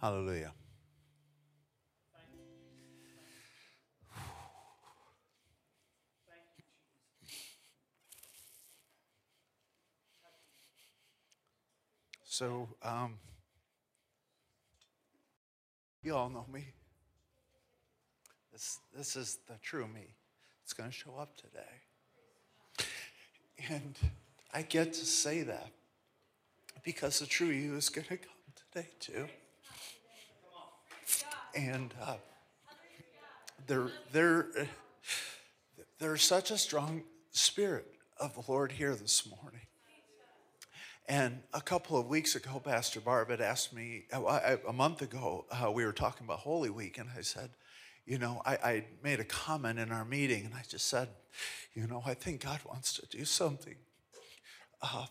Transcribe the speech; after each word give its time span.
Hallelujah. 0.00 0.52
So, 12.24 12.68
um, 12.84 13.14
you 16.04 16.14
all 16.14 16.28
know 16.30 16.46
me. 16.52 16.66
This, 18.52 18.78
this 18.96 19.16
is 19.16 19.38
the 19.48 19.54
true 19.60 19.88
me. 19.88 20.14
It's 20.62 20.72
going 20.72 20.90
to 20.90 20.94
show 20.94 21.16
up 21.18 21.36
today. 21.36 22.86
And 23.68 23.98
I 24.54 24.62
get 24.62 24.92
to 24.92 25.04
say 25.04 25.42
that 25.42 25.72
because 26.84 27.18
the 27.18 27.26
true 27.26 27.48
you 27.48 27.74
is 27.74 27.88
going 27.88 28.06
to 28.06 28.16
come 28.18 28.36
today, 28.72 28.88
too. 29.00 29.26
And 31.58 31.92
uh, 32.00 32.14
there, 33.66 33.88
there, 34.12 34.46
there's 35.98 36.22
such 36.22 36.52
a 36.52 36.56
strong 36.56 37.02
spirit 37.32 37.96
of 38.20 38.32
the 38.34 38.44
Lord 38.46 38.70
here 38.70 38.94
this 38.94 39.28
morning. 39.28 39.62
And 41.08 41.40
a 41.52 41.60
couple 41.60 41.98
of 41.98 42.06
weeks 42.06 42.36
ago, 42.36 42.62
Pastor 42.64 43.00
Barb 43.00 43.30
had 43.30 43.40
asked 43.40 43.72
me, 43.72 44.04
uh, 44.12 44.56
a 44.68 44.72
month 44.72 45.02
ago, 45.02 45.46
uh, 45.50 45.72
we 45.72 45.84
were 45.84 45.92
talking 45.92 46.24
about 46.26 46.38
Holy 46.38 46.70
Week, 46.70 46.96
and 46.96 47.08
I 47.18 47.22
said, 47.22 47.50
you 48.06 48.18
know, 48.18 48.40
I, 48.46 48.52
I, 48.52 48.84
made 49.02 49.18
a 49.18 49.24
comment 49.24 49.80
in 49.80 49.90
our 49.90 50.04
meeting, 50.04 50.44
and 50.44 50.54
I 50.54 50.62
just 50.68 50.86
said, 50.86 51.08
you 51.74 51.88
know, 51.88 52.04
I 52.06 52.14
think 52.14 52.44
God 52.44 52.60
wants 52.64 52.92
to 52.92 53.06
do 53.06 53.24
something 53.24 53.74
uh, 54.80 55.06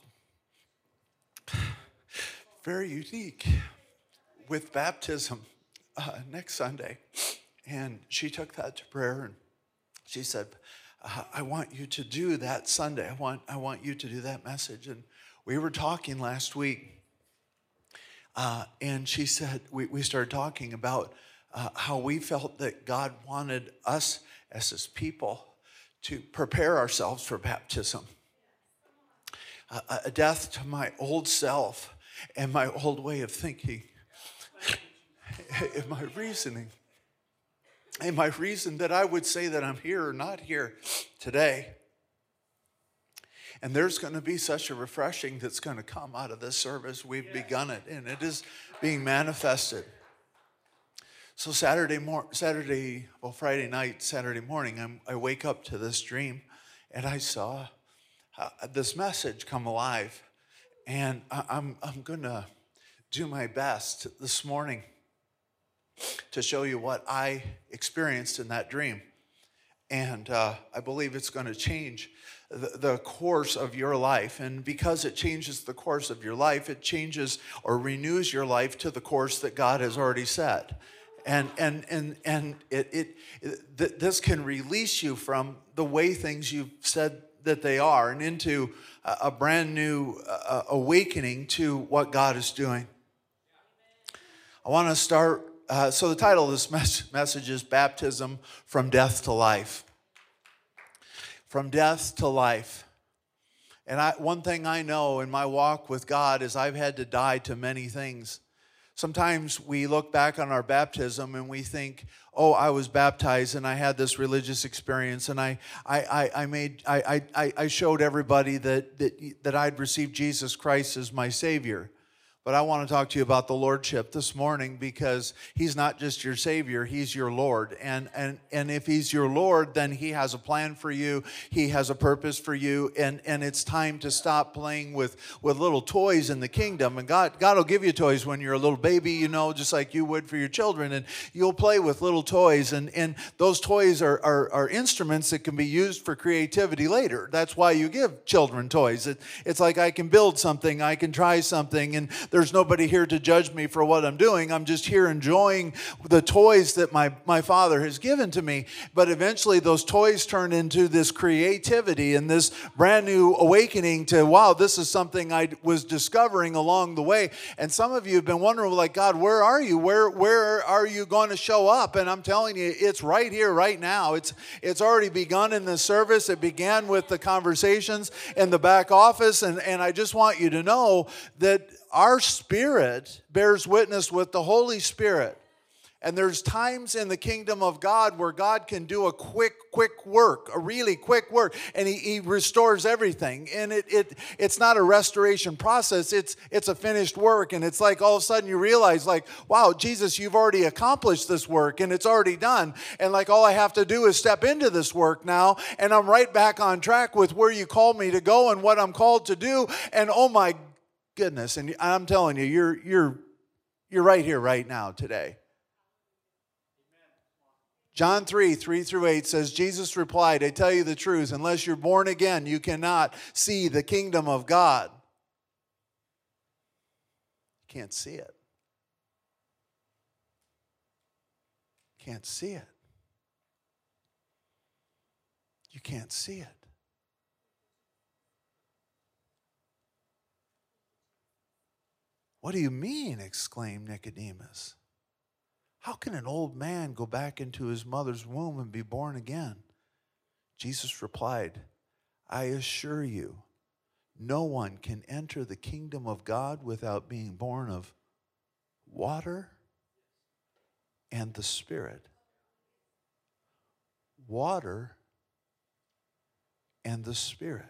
very 2.64 2.88
unique 2.88 3.45
with 4.48 4.72
baptism 4.72 5.42
uh, 5.98 6.20
next 6.32 6.56
Sunday. 6.56 7.00
And 7.66 8.00
she 8.08 8.30
took 8.30 8.53
that 8.56 8.78
to 8.78 8.86
prayer, 8.86 9.26
and 9.26 9.36
she 10.06 10.23
said, 10.23 10.48
uh, 11.03 11.23
I 11.34 11.42
want 11.42 11.73
you 11.73 11.86
to 11.88 12.03
do 12.03 12.38
that 12.38 12.70
Sunday. 12.70 13.09
I 13.09 13.14
want, 13.14 13.42
I 13.50 13.58
want 13.58 13.84
you 13.84 13.94
to 13.95 14.08
do 14.08 14.22
that 14.22 14.45
message. 14.45 14.88
And 14.88 15.03
we 15.45 15.58
were 15.58 15.70
talking 15.70 16.20
last 16.20 16.56
week, 16.56 17.02
uh, 18.36 18.66
and 18.81 19.08
she 19.08 19.25
said, 19.25 19.62
we, 19.72 19.88
we 19.88 20.02
started 20.02 20.31
talking 20.31 20.73
about 20.73 21.14
uh, 21.53 21.70
how 21.75 21.98
we 21.98 22.20
felt 22.20 22.58
that 22.59 22.86
God 22.86 23.14
wanted 23.28 23.72
us 23.86 24.20
as 24.52 24.70
his 24.70 24.88
people 24.88 25.45
to 26.03 26.20
prepare 26.20 26.78
ourselves 26.78 27.23
for 27.23 27.38
baptism. 27.38 28.06
A 30.06 30.12
death 30.12 30.52
to 30.53 30.66
my 30.66 30.94
old 30.98 31.28
self 31.28 31.94
and 32.38 32.53
my 32.53 32.68
old 32.68 33.03
way 33.03 33.20
of 33.20 33.31
thinking, 33.31 33.84
and 35.76 35.88
my 35.88 36.03
reasoning, 36.16 36.70
in 38.02 38.16
my 38.16 38.28
reason 38.28 38.78
that 38.78 38.92
I 38.92 39.06
would 39.06 39.26
say 39.26 39.48
that 39.48 39.64
I'm 39.64 39.78
here 39.78 40.08
or 40.08 40.14
not 40.14 40.40
here 40.40 40.73
today. 41.20 41.67
And 43.62 43.73
there's 43.73 43.98
going 43.98 44.14
to 44.14 44.22
be 44.22 44.38
such 44.38 44.70
a 44.70 44.75
refreshing 44.75 45.40
that's 45.40 45.59
going 45.59 45.78
to 45.78 45.84
come 45.84 46.16
out 46.16 46.30
of 46.30 46.40
this 46.40 46.56
service. 46.56 47.03
We've 47.03 47.31
begun 47.34 47.72
it, 47.72 47.84
and 47.90 48.08
it 48.08 48.22
is 48.22 48.44
being 48.81 49.03
manifested. 49.03 49.84
So 51.36 51.52
Saturday 51.52 51.98
mor- 51.98 52.28
Saturday, 52.31 53.08
well, 53.22 53.31
Friday 53.31 53.68
night, 53.68 54.03
Saturday 54.03 54.42
morning, 54.42 54.80
I'm, 54.80 55.02
i 55.08 55.16
wake 55.16 55.44
up 55.44 55.64
to 55.66 55.78
this 55.78 56.02
dream, 56.02 56.42
and 56.92 57.06
I 57.06 57.18
saw 57.18 57.68
uh, 58.38 58.50
this 58.72 58.95
message 58.95 59.45
come 59.45 59.66
alive, 59.66 60.22
and 60.86 61.22
I, 61.31 61.44
I'm 61.50 61.78
I'm 61.81 62.02
gonna 62.02 62.48
do 63.12 63.28
my 63.28 63.48
best 63.48 64.08
this 64.20 64.44
morning 64.44 64.84
to 66.31 66.42
show 66.42 66.64
you 66.64 66.78
what 66.78 67.03
I 67.09 67.44
experienced 67.72 68.40
in 68.40 68.48
that 68.50 68.70
dream, 68.70 69.02
and 69.90 70.30
uh, 70.30 70.56
I 70.76 70.80
believe 70.80 71.16
it's 71.16 71.30
going 71.30 71.45
to 71.45 71.56
change 71.56 72.09
the, 72.50 72.78
the 72.78 72.97
course 73.00 73.56
of 73.56 73.75
your 73.75 73.96
life. 73.96 74.40
And 74.40 74.63
because 74.63 75.06
it 75.06 75.16
changes 75.16 75.63
the 75.63 75.74
course 75.74 76.09
of 76.09 76.24
your 76.24 76.35
life, 76.35 76.69
it 76.69 76.81
changes 76.81 77.40
or 77.63 77.78
renews 77.78 78.31
your 78.31 78.46
life 78.46 78.78
to 78.80 78.91
the 78.91 79.02
course 79.02 79.40
that 79.40 79.56
God 79.56 79.81
has 79.81 79.97
already 79.97 80.25
set. 80.25 80.80
And, 81.25 81.50
and, 81.58 81.85
and, 81.90 82.16
and 82.24 82.56
it, 82.69 82.90
it, 82.94 83.18
it 83.41 83.78
th- 83.78 84.00
this 84.00 84.22
can 84.22 84.46
release 84.46 85.03
you 85.03 85.16
from 85.16 85.58
the 85.75 85.84
way 85.84 86.14
things 86.14 86.53
you've 86.53 86.72
said 86.81 87.22
that 87.44 87.62
they 87.62 87.79
are 87.79 88.12
and 88.12 88.22
into 88.22 88.74
a, 89.03 89.18
a 89.24 89.31
brand 89.31 89.75
new 89.75 90.22
uh, 90.28 90.64
awakening 90.69 91.47
to 91.47 91.78
what 91.78 92.12
God 92.12 92.38
is 92.38 92.52
doing. 92.52 92.88
I 94.66 94.69
want 94.69 94.90
to 94.90 94.96
start. 94.96 95.46
Uh, 95.69 95.91
so, 95.91 96.09
the 96.09 96.16
title 96.16 96.45
of 96.45 96.51
this 96.51 96.72
mes- 96.72 97.11
message 97.11 97.50
is 97.50 97.63
Baptism 97.63 98.39
from 98.66 98.89
Death 98.89 99.23
to 99.23 99.33
Life 99.33 99.83
from 101.47 101.69
death 101.69 102.16
to 102.16 102.28
life. 102.28 102.85
And 103.85 104.01
I, 104.01 104.13
one 104.17 104.41
thing 104.41 104.67
I 104.67 104.81
know 104.81 105.22
in 105.22 105.31
my 105.31 105.45
walk 105.45 105.89
with 105.89 106.05
God 106.07 106.41
is 106.41 106.55
I've 106.55 106.75
had 106.75 106.97
to 106.97 107.05
die 107.05 107.38
to 107.39 107.55
many 107.55 107.88
things. 107.88 108.41
Sometimes 108.95 109.59
we 109.59 109.88
look 109.88 110.11
back 110.11 110.39
on 110.39 110.51
our 110.51 110.63
baptism 110.63 111.35
and 111.35 111.47
we 111.47 111.61
think, 111.61 112.05
oh, 112.34 112.51
I 112.51 112.72
was 112.72 112.88
baptized 112.88 113.55
and 113.55 113.66
I 113.66 113.75
had 113.75 113.95
this 113.97 114.19
religious 114.19 114.66
experience 114.66 115.29
and 115.29 115.39
I, 115.39 115.59
I, 115.85 115.99
I, 115.99 116.31
I 116.44 116.45
made, 116.47 116.84
I, 116.85 117.22
I, 117.34 117.53
I 117.55 117.67
showed 117.67 118.01
everybody 118.01 118.57
that, 118.57 118.97
that, 118.97 119.44
that 119.44 119.55
I'd 119.55 119.79
received 119.79 120.16
Jesus 120.16 120.55
Christ 120.55 120.97
as 120.97 121.13
my 121.13 121.29
Savior. 121.29 121.91
But 122.47 122.56
I 122.56 122.62
want 122.62 122.88
to 122.88 122.94
talk 122.94 123.09
to 123.09 123.19
you 123.19 123.24
about 123.24 123.50
the 123.50 123.56
Lordship 123.56 124.13
this 124.13 124.34
morning 124.34 124.78
because 124.78 125.34
He's 125.53 125.75
not 125.75 126.00
just 126.00 126.24
your 126.24 126.38
Savior, 126.38 126.85
He's 126.85 127.13
your 127.13 127.30
Lord. 127.30 127.75
And, 127.81 128.09
and, 128.16 128.40
and 128.53 128.72
if 128.72 128.85
He's 128.85 129.12
your 129.12 129.28
Lord, 129.28 129.74
then 129.74 129.91
He 129.91 130.12
has 130.12 130.34
a 130.34 130.38
plan 130.38 130.74
for 130.74 130.90
you, 130.90 131.25
He 131.50 131.68
has 131.68 131.90
a 131.90 131.94
purpose 131.94 132.40
for 132.40 132.56
you, 132.56 132.94
and, 132.97 133.19
and 133.25 133.44
it's 133.44 133.66
time 133.66 134.00
to 134.00 134.09
stop 134.09 134.53
playing 134.53 134.94
with, 134.94 135.18
with 135.41 135.58
little 135.58 135.81
toys 135.81 136.30
in 136.30 136.40
the 136.40 136.47
kingdom. 136.47 136.97
And 136.97 137.06
God, 137.06 137.38
God 137.38 137.58
will 137.58 137.66
give 137.66 137.84
you 137.84 137.91
toys 137.91 138.25
when 138.25 138.40
you're 138.40 138.53
a 138.53 138.58
little 138.58 138.78
baby, 138.78 139.12
you 139.12 139.28
know, 139.28 139.52
just 139.52 139.74
like 139.74 139.94
you 139.94 140.06
would 140.06 140.29
for 140.29 140.38
your 140.38 140.47
children. 140.47 140.94
And 140.94 141.06
you'll 141.34 141.52
play 141.52 141.79
with 141.79 142.02
little 142.02 142.24
toys, 142.24 142.72
and, 142.72 142.90
and 142.91 143.16
those 143.35 143.59
toys 143.59 144.02
are, 144.02 144.22
are, 144.24 144.50
are 144.53 144.69
instruments 144.69 145.31
that 145.31 145.40
can 145.40 145.58
be 145.58 145.66
used 145.66 146.06
for 146.06 146.16
creativity 146.16 146.88
later. 146.88 147.28
That's 147.29 147.58
why 147.58 147.72
you 147.72 147.90
give 147.90 148.24
children 148.24 148.69
toys. 148.69 149.06
It, 149.06 149.19
it's 149.46 149.59
like 149.59 149.78
I 149.78 149.91
can 149.91 150.08
build 150.08 150.40
something, 150.40 150.81
I 150.81 150.96
can 150.96 151.12
try 151.12 151.41
something, 151.41 151.97
and 151.97 152.08
there's 152.38 152.53
nobody 152.53 152.86
here 152.86 153.08
to 153.08 153.20
judge 153.20 153.52
me 153.52 153.66
for 153.66 153.84
what 153.84 154.06
I'm 154.06 154.16
doing. 154.16 154.52
I'm 154.52 154.64
just 154.64 154.86
here 154.86 155.08
enjoying 155.08 155.74
the 156.08 156.22
toys 156.22 156.75
that 156.75 156.94
my, 156.94 157.12
my 157.25 157.42
father 157.42 157.81
has 157.81 157.98
given 157.98 158.30
to 158.30 158.44
me. 158.44 158.68
But 158.94 159.09
eventually, 159.09 159.59
those 159.59 159.84
toys 159.84 160.24
turn 160.24 160.53
into 160.53 160.88
this 160.88 161.09
creativity 161.09 162.14
and 162.14 162.30
this 162.30 162.52
brand 162.78 163.08
new 163.08 163.34
awakening 163.34 164.06
to, 164.08 164.24
wow, 164.24 164.53
this 164.53 164.78
is 164.78 164.88
something 164.88 165.34
I 165.34 165.50
was 165.64 165.84
discovering 165.84 166.53
along 166.53 166.94
the 166.94 167.02
way. 167.02 167.31
And 167.58 167.72
some 167.72 167.92
of 167.92 168.06
you 168.06 168.18
have 168.18 168.26
been 168.26 168.40
wondering, 168.40 168.72
like, 168.72 168.94
God, 168.94 169.16
where 169.16 169.44
are 169.44 169.59
you? 169.59 169.80
Where, 169.80 170.08
where 170.08 170.64
are 170.64 170.86
you 170.86 171.08
going 171.08 171.31
to 171.31 171.38
show 171.38 171.68
up? 171.68 171.96
And 171.96 172.08
I'm 172.08 172.22
telling 172.22 172.56
you, 172.56 172.72
it's 172.78 173.02
right 173.02 173.31
here, 173.31 173.52
right 173.52 173.80
now. 173.80 174.14
It's, 174.14 174.36
it's 174.62 174.80
already 174.80 175.09
begun 175.09 175.53
in 175.53 175.66
the 175.66 175.80
service. 175.80 176.30
It 176.30 176.40
began 176.40 176.88
with 176.88 177.08
the 177.08 177.18
conversations 177.18 178.12
in 178.36 178.52
the 178.52 178.59
back 178.59 178.92
office. 178.92 179.42
And, 179.42 179.59
and 179.62 179.81
I 179.81 179.92
just 179.92 180.14
want 180.14 180.40
you 180.40 180.52
to 180.52 180.62
know 180.62 181.08
that 181.40 181.68
our 181.97 182.19
spirit 182.19 183.24
bears 183.31 183.66
witness 183.66 184.12
with 184.12 184.31
the 184.31 184.44
Holy 184.44 184.80
Spirit. 184.80 185.35
And 186.00 186.16
there's 186.16 186.44
times 186.44 186.94
in 186.94 187.08
the 187.08 187.18
kingdom 187.18 187.63
of 187.63 187.80
God 187.80 188.19
where 188.19 188.31
God 188.31 188.68
can 188.68 188.85
do 188.85 189.08
a 189.08 189.12
quick, 189.12 189.53
quick 189.72 190.06
work, 190.06 190.52
a 190.53 190.59
really 190.59 190.96
quick 190.96 191.31
work, 191.31 191.56
and 191.74 191.88
He, 191.88 191.96
he 191.96 192.19
restores 192.19 192.85
everything. 192.85 193.50
And 193.52 193.74
it, 193.74 193.85
it 193.88 194.13
it's 194.38 194.59
not 194.59 194.78
a 194.78 194.84
restoration 194.84 195.58
process, 195.58 196.13
it's 196.13 196.35
it's 196.52 196.68
a 196.68 196.75
finished 196.75 197.18
work. 197.18 197.52
And 197.52 197.63
it's 197.63 197.81
like 197.81 198.00
all 198.00 198.18
of 198.18 198.22
a 198.22 198.25
sudden 198.25 198.47
you 198.47 198.59
realize, 198.59 199.08
like, 199.08 199.25
wow, 199.47 199.74
Jesus, 199.74 200.20
you've 200.20 200.35
already 200.35 200.66
accomplished 200.66 201.28
this 201.28 201.49
work 201.49 201.79
and 201.79 201.91
it's 201.91 202.05
already 202.05 202.38
done. 202.38 202.76
And 202.99 203.11
like 203.11 203.32
all 203.32 203.44
I 203.44 203.53
have 203.53 203.73
to 203.73 203.85
do 203.85 204.05
is 204.05 204.17
step 204.17 204.44
into 204.44 204.70
this 204.70 204.94
work 204.94 205.26
now, 205.26 205.58
and 205.79 205.91
I'm 205.91 206.08
right 206.08 206.32
back 206.32 206.59
on 206.59 206.79
track 206.79 207.16
with 207.16 207.34
where 207.34 207.52
you 207.52 207.66
called 207.66 207.97
me 207.97 208.11
to 208.11 208.22
go 208.22 208.52
and 208.52 208.61
what 208.61 208.78
I'm 208.78 208.94
called 208.94 209.26
to 209.26 209.35
do. 209.35 209.66
And 209.91 210.11
oh 210.14 210.29
my 210.29 210.53
goodness. 211.17 211.58
And 211.58 211.75
I'm 211.81 212.05
telling 212.05 212.37
you, 212.37 212.46
you're, 212.46 212.79
you're, 212.81 213.19
you're 213.90 214.03
right 214.03 214.23
here, 214.23 214.40
right 214.40 214.66
now, 214.66 214.91
today. 214.91 215.35
John 217.93 218.25
3, 218.25 218.53
3 218.53 218.84
through 218.84 219.08
8 219.08 219.25
says, 219.25 219.52
Jesus 219.52 219.97
replied, 219.97 220.43
I 220.43 220.52
tell 220.52 220.72
you 220.72 220.84
the 220.84 220.96
truth, 220.96 221.34
unless 221.34 221.66
you're 221.66 221.75
born 221.75 222.08
again, 222.08 222.46
you 222.46 222.59
cannot 222.59 223.16
see 223.34 223.67
the 223.67 223.81
kingdom 223.81 224.29
of 224.29 224.46
God. 224.46 224.91
You 227.67 227.79
can't 227.79 227.91
see 227.91 228.13
it. 228.13 228.35
Can't 231.99 232.25
see 232.25 232.52
it. 232.52 232.67
You 235.72 235.81
can't 235.81 236.11
see 236.11 236.40
it. 236.40 236.57
What 242.47 242.55
do 242.55 242.61
you 242.61 242.72
mean? 242.72 243.20
exclaimed 243.20 243.90
Nicodemus. 243.90 244.76
How 245.79 245.96
can 245.96 246.14
an 246.16 246.26
old 246.26 246.55
man 246.55 246.94
go 246.94 247.05
back 247.05 247.41
into 247.41 247.66
his 247.66 247.85
mother's 247.85 248.26
womb 248.26 248.58
and 248.58 248.72
be 248.72 248.84
born 248.84 249.17
again? 249.17 249.58
Jesus 250.58 251.02
replied, 251.02 251.59
I 252.29 252.44
assure 252.44 253.03
you, 253.03 253.40
no 254.17 254.46
one 254.46 254.78
can 254.78 255.03
enter 255.09 255.44
the 255.44 255.58
kingdom 255.58 256.08
of 256.08 256.24
God 256.24 256.63
without 256.63 257.10
being 257.10 257.34
born 257.34 257.70
of 257.70 257.94
water 258.89 259.50
and 261.12 261.34
the 261.34 261.44
Spirit. 261.44 262.08
Water 264.25 264.96
and 266.86 267.03
the 267.03 267.13
Spirit. 267.13 267.65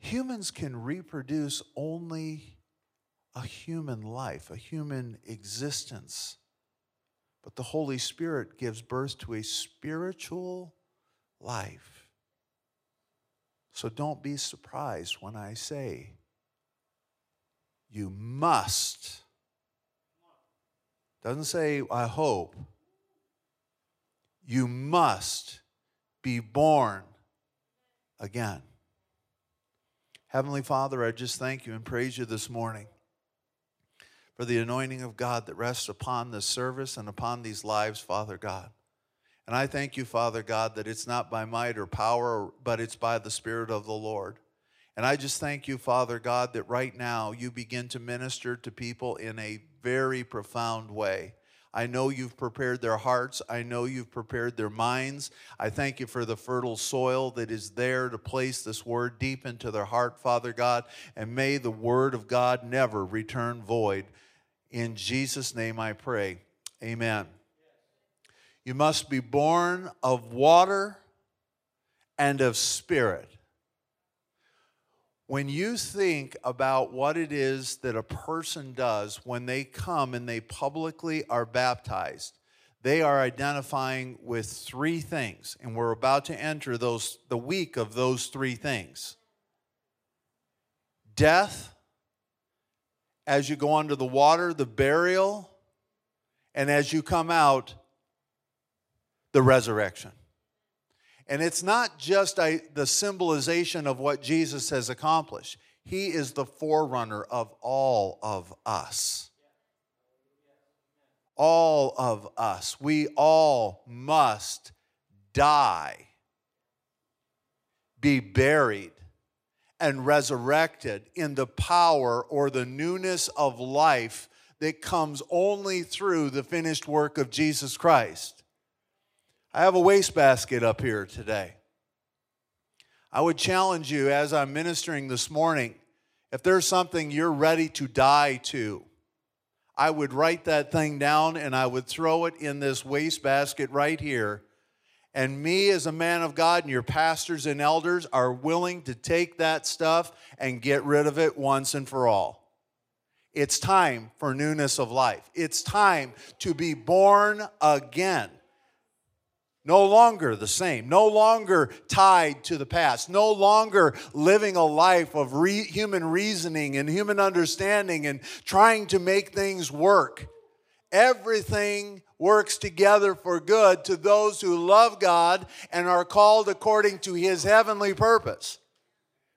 Humans 0.00 0.50
can 0.50 0.82
reproduce 0.82 1.62
only 1.76 2.58
a 3.34 3.42
human 3.42 4.02
life, 4.02 4.50
a 4.50 4.56
human 4.56 5.18
existence. 5.26 6.38
But 7.42 7.56
the 7.56 7.62
Holy 7.62 7.98
Spirit 7.98 8.58
gives 8.58 8.80
birth 8.80 9.18
to 9.18 9.34
a 9.34 9.42
spiritual 9.42 10.74
life. 11.40 12.06
So 13.72 13.88
don't 13.88 14.22
be 14.22 14.36
surprised 14.36 15.16
when 15.20 15.34
I 15.34 15.54
say, 15.54 16.12
you 17.90 18.10
must. 18.10 19.22
Doesn't 21.22 21.44
say, 21.44 21.82
I 21.90 22.06
hope. 22.06 22.54
You 24.46 24.68
must 24.68 25.60
be 26.22 26.38
born 26.38 27.02
again. 28.20 28.62
Heavenly 30.28 30.62
Father, 30.62 31.04
I 31.04 31.12
just 31.12 31.38
thank 31.38 31.66
you 31.66 31.74
and 31.74 31.84
praise 31.84 32.18
you 32.18 32.24
this 32.24 32.50
morning 32.50 32.86
for 34.36 34.44
the 34.44 34.58
anointing 34.58 35.02
of 35.02 35.16
God 35.16 35.46
that 35.46 35.54
rests 35.54 35.88
upon 35.88 36.30
this 36.30 36.46
service 36.46 36.96
and 36.96 37.08
upon 37.08 37.42
these 37.42 37.64
lives, 37.64 38.00
Father 38.00 38.36
God. 38.36 38.70
And 39.46 39.54
I 39.54 39.66
thank 39.66 39.96
you, 39.96 40.04
Father 40.04 40.42
God, 40.42 40.74
that 40.74 40.86
it's 40.86 41.06
not 41.06 41.30
by 41.30 41.44
might 41.44 41.76
or 41.76 41.86
power, 41.86 42.50
but 42.62 42.80
it's 42.80 42.96
by 42.96 43.18
the 43.18 43.30
Spirit 43.30 43.70
of 43.70 43.84
the 43.84 43.92
Lord. 43.92 44.38
And 44.96 45.04
I 45.04 45.16
just 45.16 45.40
thank 45.40 45.68
you, 45.68 45.76
Father 45.76 46.18
God, 46.18 46.52
that 46.52 46.68
right 46.68 46.96
now 46.96 47.32
you 47.32 47.50
begin 47.50 47.88
to 47.88 47.98
minister 47.98 48.56
to 48.56 48.70
people 48.70 49.16
in 49.16 49.38
a 49.38 49.60
very 49.82 50.24
profound 50.24 50.90
way. 50.90 51.34
I 51.76 51.88
know 51.88 52.08
you've 52.08 52.36
prepared 52.36 52.80
their 52.80 52.96
hearts. 52.96 53.42
I 53.48 53.64
know 53.64 53.84
you've 53.84 54.12
prepared 54.12 54.56
their 54.56 54.70
minds. 54.70 55.32
I 55.58 55.70
thank 55.70 55.98
you 55.98 56.06
for 56.06 56.24
the 56.24 56.36
fertile 56.36 56.76
soil 56.76 57.32
that 57.32 57.50
is 57.50 57.70
there 57.70 58.08
to 58.08 58.16
place 58.16 58.62
this 58.62 58.86
word 58.86 59.18
deep 59.18 59.44
into 59.44 59.72
their 59.72 59.84
heart, 59.84 60.20
Father 60.20 60.52
God. 60.52 60.84
And 61.16 61.34
may 61.34 61.56
the 61.56 61.72
word 61.72 62.14
of 62.14 62.28
God 62.28 62.62
never 62.62 63.04
return 63.04 63.60
void. 63.60 64.04
In 64.74 64.96
Jesus' 64.96 65.54
name 65.54 65.78
I 65.78 65.92
pray. 65.92 66.38
Amen. 66.82 67.28
You 68.64 68.74
must 68.74 69.08
be 69.08 69.20
born 69.20 69.88
of 70.02 70.32
water 70.32 70.96
and 72.18 72.40
of 72.40 72.56
spirit. 72.56 73.30
When 75.28 75.48
you 75.48 75.76
think 75.76 76.36
about 76.42 76.92
what 76.92 77.16
it 77.16 77.30
is 77.30 77.76
that 77.78 77.94
a 77.94 78.02
person 78.02 78.72
does 78.72 79.20
when 79.22 79.46
they 79.46 79.62
come 79.62 80.12
and 80.12 80.28
they 80.28 80.40
publicly 80.40 81.24
are 81.28 81.46
baptized, 81.46 82.36
they 82.82 83.00
are 83.00 83.20
identifying 83.20 84.18
with 84.24 84.50
three 84.50 84.98
things, 84.98 85.56
and 85.60 85.76
we're 85.76 85.92
about 85.92 86.24
to 86.24 86.42
enter 86.42 86.76
those 86.76 87.18
the 87.28 87.38
week 87.38 87.76
of 87.76 87.94
those 87.94 88.26
three 88.26 88.56
things. 88.56 89.18
Death, 91.14 91.73
as 93.26 93.48
you 93.48 93.56
go 93.56 93.74
under 93.74 93.96
the 93.96 94.04
water, 94.04 94.52
the 94.52 94.66
burial, 94.66 95.50
and 96.54 96.70
as 96.70 96.92
you 96.92 97.02
come 97.02 97.30
out, 97.30 97.74
the 99.32 99.42
resurrection. 99.42 100.12
And 101.26 101.42
it's 101.42 101.62
not 101.62 101.98
just 101.98 102.38
a, 102.38 102.60
the 102.74 102.86
symbolization 102.86 103.86
of 103.86 103.98
what 103.98 104.22
Jesus 104.22 104.70
has 104.70 104.90
accomplished, 104.90 105.58
He 105.84 106.08
is 106.08 106.32
the 106.32 106.44
forerunner 106.44 107.22
of 107.22 107.52
all 107.60 108.18
of 108.22 108.52
us. 108.64 109.30
All 111.36 111.94
of 111.98 112.28
us. 112.36 112.80
We 112.80 113.08
all 113.16 113.82
must 113.88 114.72
die, 115.32 115.96
be 118.00 118.20
buried, 118.20 118.92
and 119.80 120.06
resurrected 120.06 121.10
in 121.14 121.34
the 121.34 121.46
power 121.46 122.22
or 122.22 122.50
the 122.50 122.66
newness 122.66 123.28
of 123.28 123.60
life 123.60 124.28
that 124.60 124.80
comes 124.80 125.22
only 125.30 125.82
through 125.82 126.30
the 126.30 126.42
finished 126.42 126.88
work 126.88 127.18
of 127.18 127.30
Jesus 127.30 127.76
Christ. 127.76 128.42
I 129.52 129.62
have 129.62 129.74
a 129.74 129.80
wastebasket 129.80 130.62
up 130.62 130.80
here 130.80 131.06
today. 131.06 131.54
I 133.12 133.20
would 133.20 133.36
challenge 133.36 133.92
you 133.92 134.10
as 134.10 134.32
I'm 134.32 134.52
ministering 134.52 135.08
this 135.08 135.30
morning 135.30 135.76
if 136.32 136.42
there's 136.42 136.66
something 136.66 137.12
you're 137.12 137.30
ready 137.30 137.68
to 137.68 137.86
die 137.86 138.40
to, 138.42 138.82
I 139.76 139.90
would 139.90 140.12
write 140.12 140.46
that 140.46 140.72
thing 140.72 140.98
down 140.98 141.36
and 141.36 141.54
I 141.54 141.66
would 141.66 141.86
throw 141.86 142.24
it 142.24 142.34
in 142.40 142.58
this 142.58 142.84
wastebasket 142.84 143.70
right 143.70 144.00
here. 144.00 144.42
And 145.14 145.42
me, 145.42 145.70
as 145.70 145.86
a 145.86 145.92
man 145.92 146.22
of 146.22 146.34
God, 146.34 146.64
and 146.64 146.70
your 146.70 146.82
pastors 146.82 147.46
and 147.46 147.60
elders 147.60 148.06
are 148.12 148.32
willing 148.32 148.82
to 148.82 148.94
take 148.94 149.38
that 149.38 149.66
stuff 149.66 150.12
and 150.38 150.60
get 150.60 150.84
rid 150.84 151.06
of 151.06 151.18
it 151.18 151.38
once 151.38 151.74
and 151.74 151.88
for 151.88 152.08
all. 152.08 152.52
It's 153.32 153.58
time 153.58 154.10
for 154.18 154.34
newness 154.34 154.78
of 154.78 154.90
life. 154.90 155.28
It's 155.34 155.62
time 155.62 156.12
to 156.40 156.54
be 156.54 156.74
born 156.74 157.42
again 157.60 158.30
no 159.64 159.86
longer 159.86 160.36
the 160.36 160.46
same, 160.46 160.88
no 160.88 161.06
longer 161.06 161.70
tied 161.88 162.44
to 162.44 162.58
the 162.58 162.66
past, 162.66 163.08
no 163.08 163.32
longer 163.32 163.94
living 164.12 164.56
a 164.56 164.64
life 164.64 165.14
of 165.14 165.34
re- 165.34 165.64
human 165.64 166.04
reasoning 166.04 166.76
and 166.76 166.88
human 166.88 167.18
understanding 167.18 168.06
and 168.06 168.20
trying 168.44 168.86
to 168.86 168.98
make 168.98 169.34
things 169.34 169.72
work. 169.72 170.26
Everything 170.92 172.02
works 172.24 172.56
together 172.56 173.14
for 173.14 173.38
good 173.38 173.84
to 173.84 173.98
those 173.98 174.40
who 174.40 174.56
love 174.66 174.98
God 174.98 175.44
and 175.70 175.86
are 175.86 176.06
called 176.06 176.48
according 176.48 176.98
to 177.00 177.12
his 177.12 177.44
heavenly 177.44 177.92
purpose. 177.92 178.58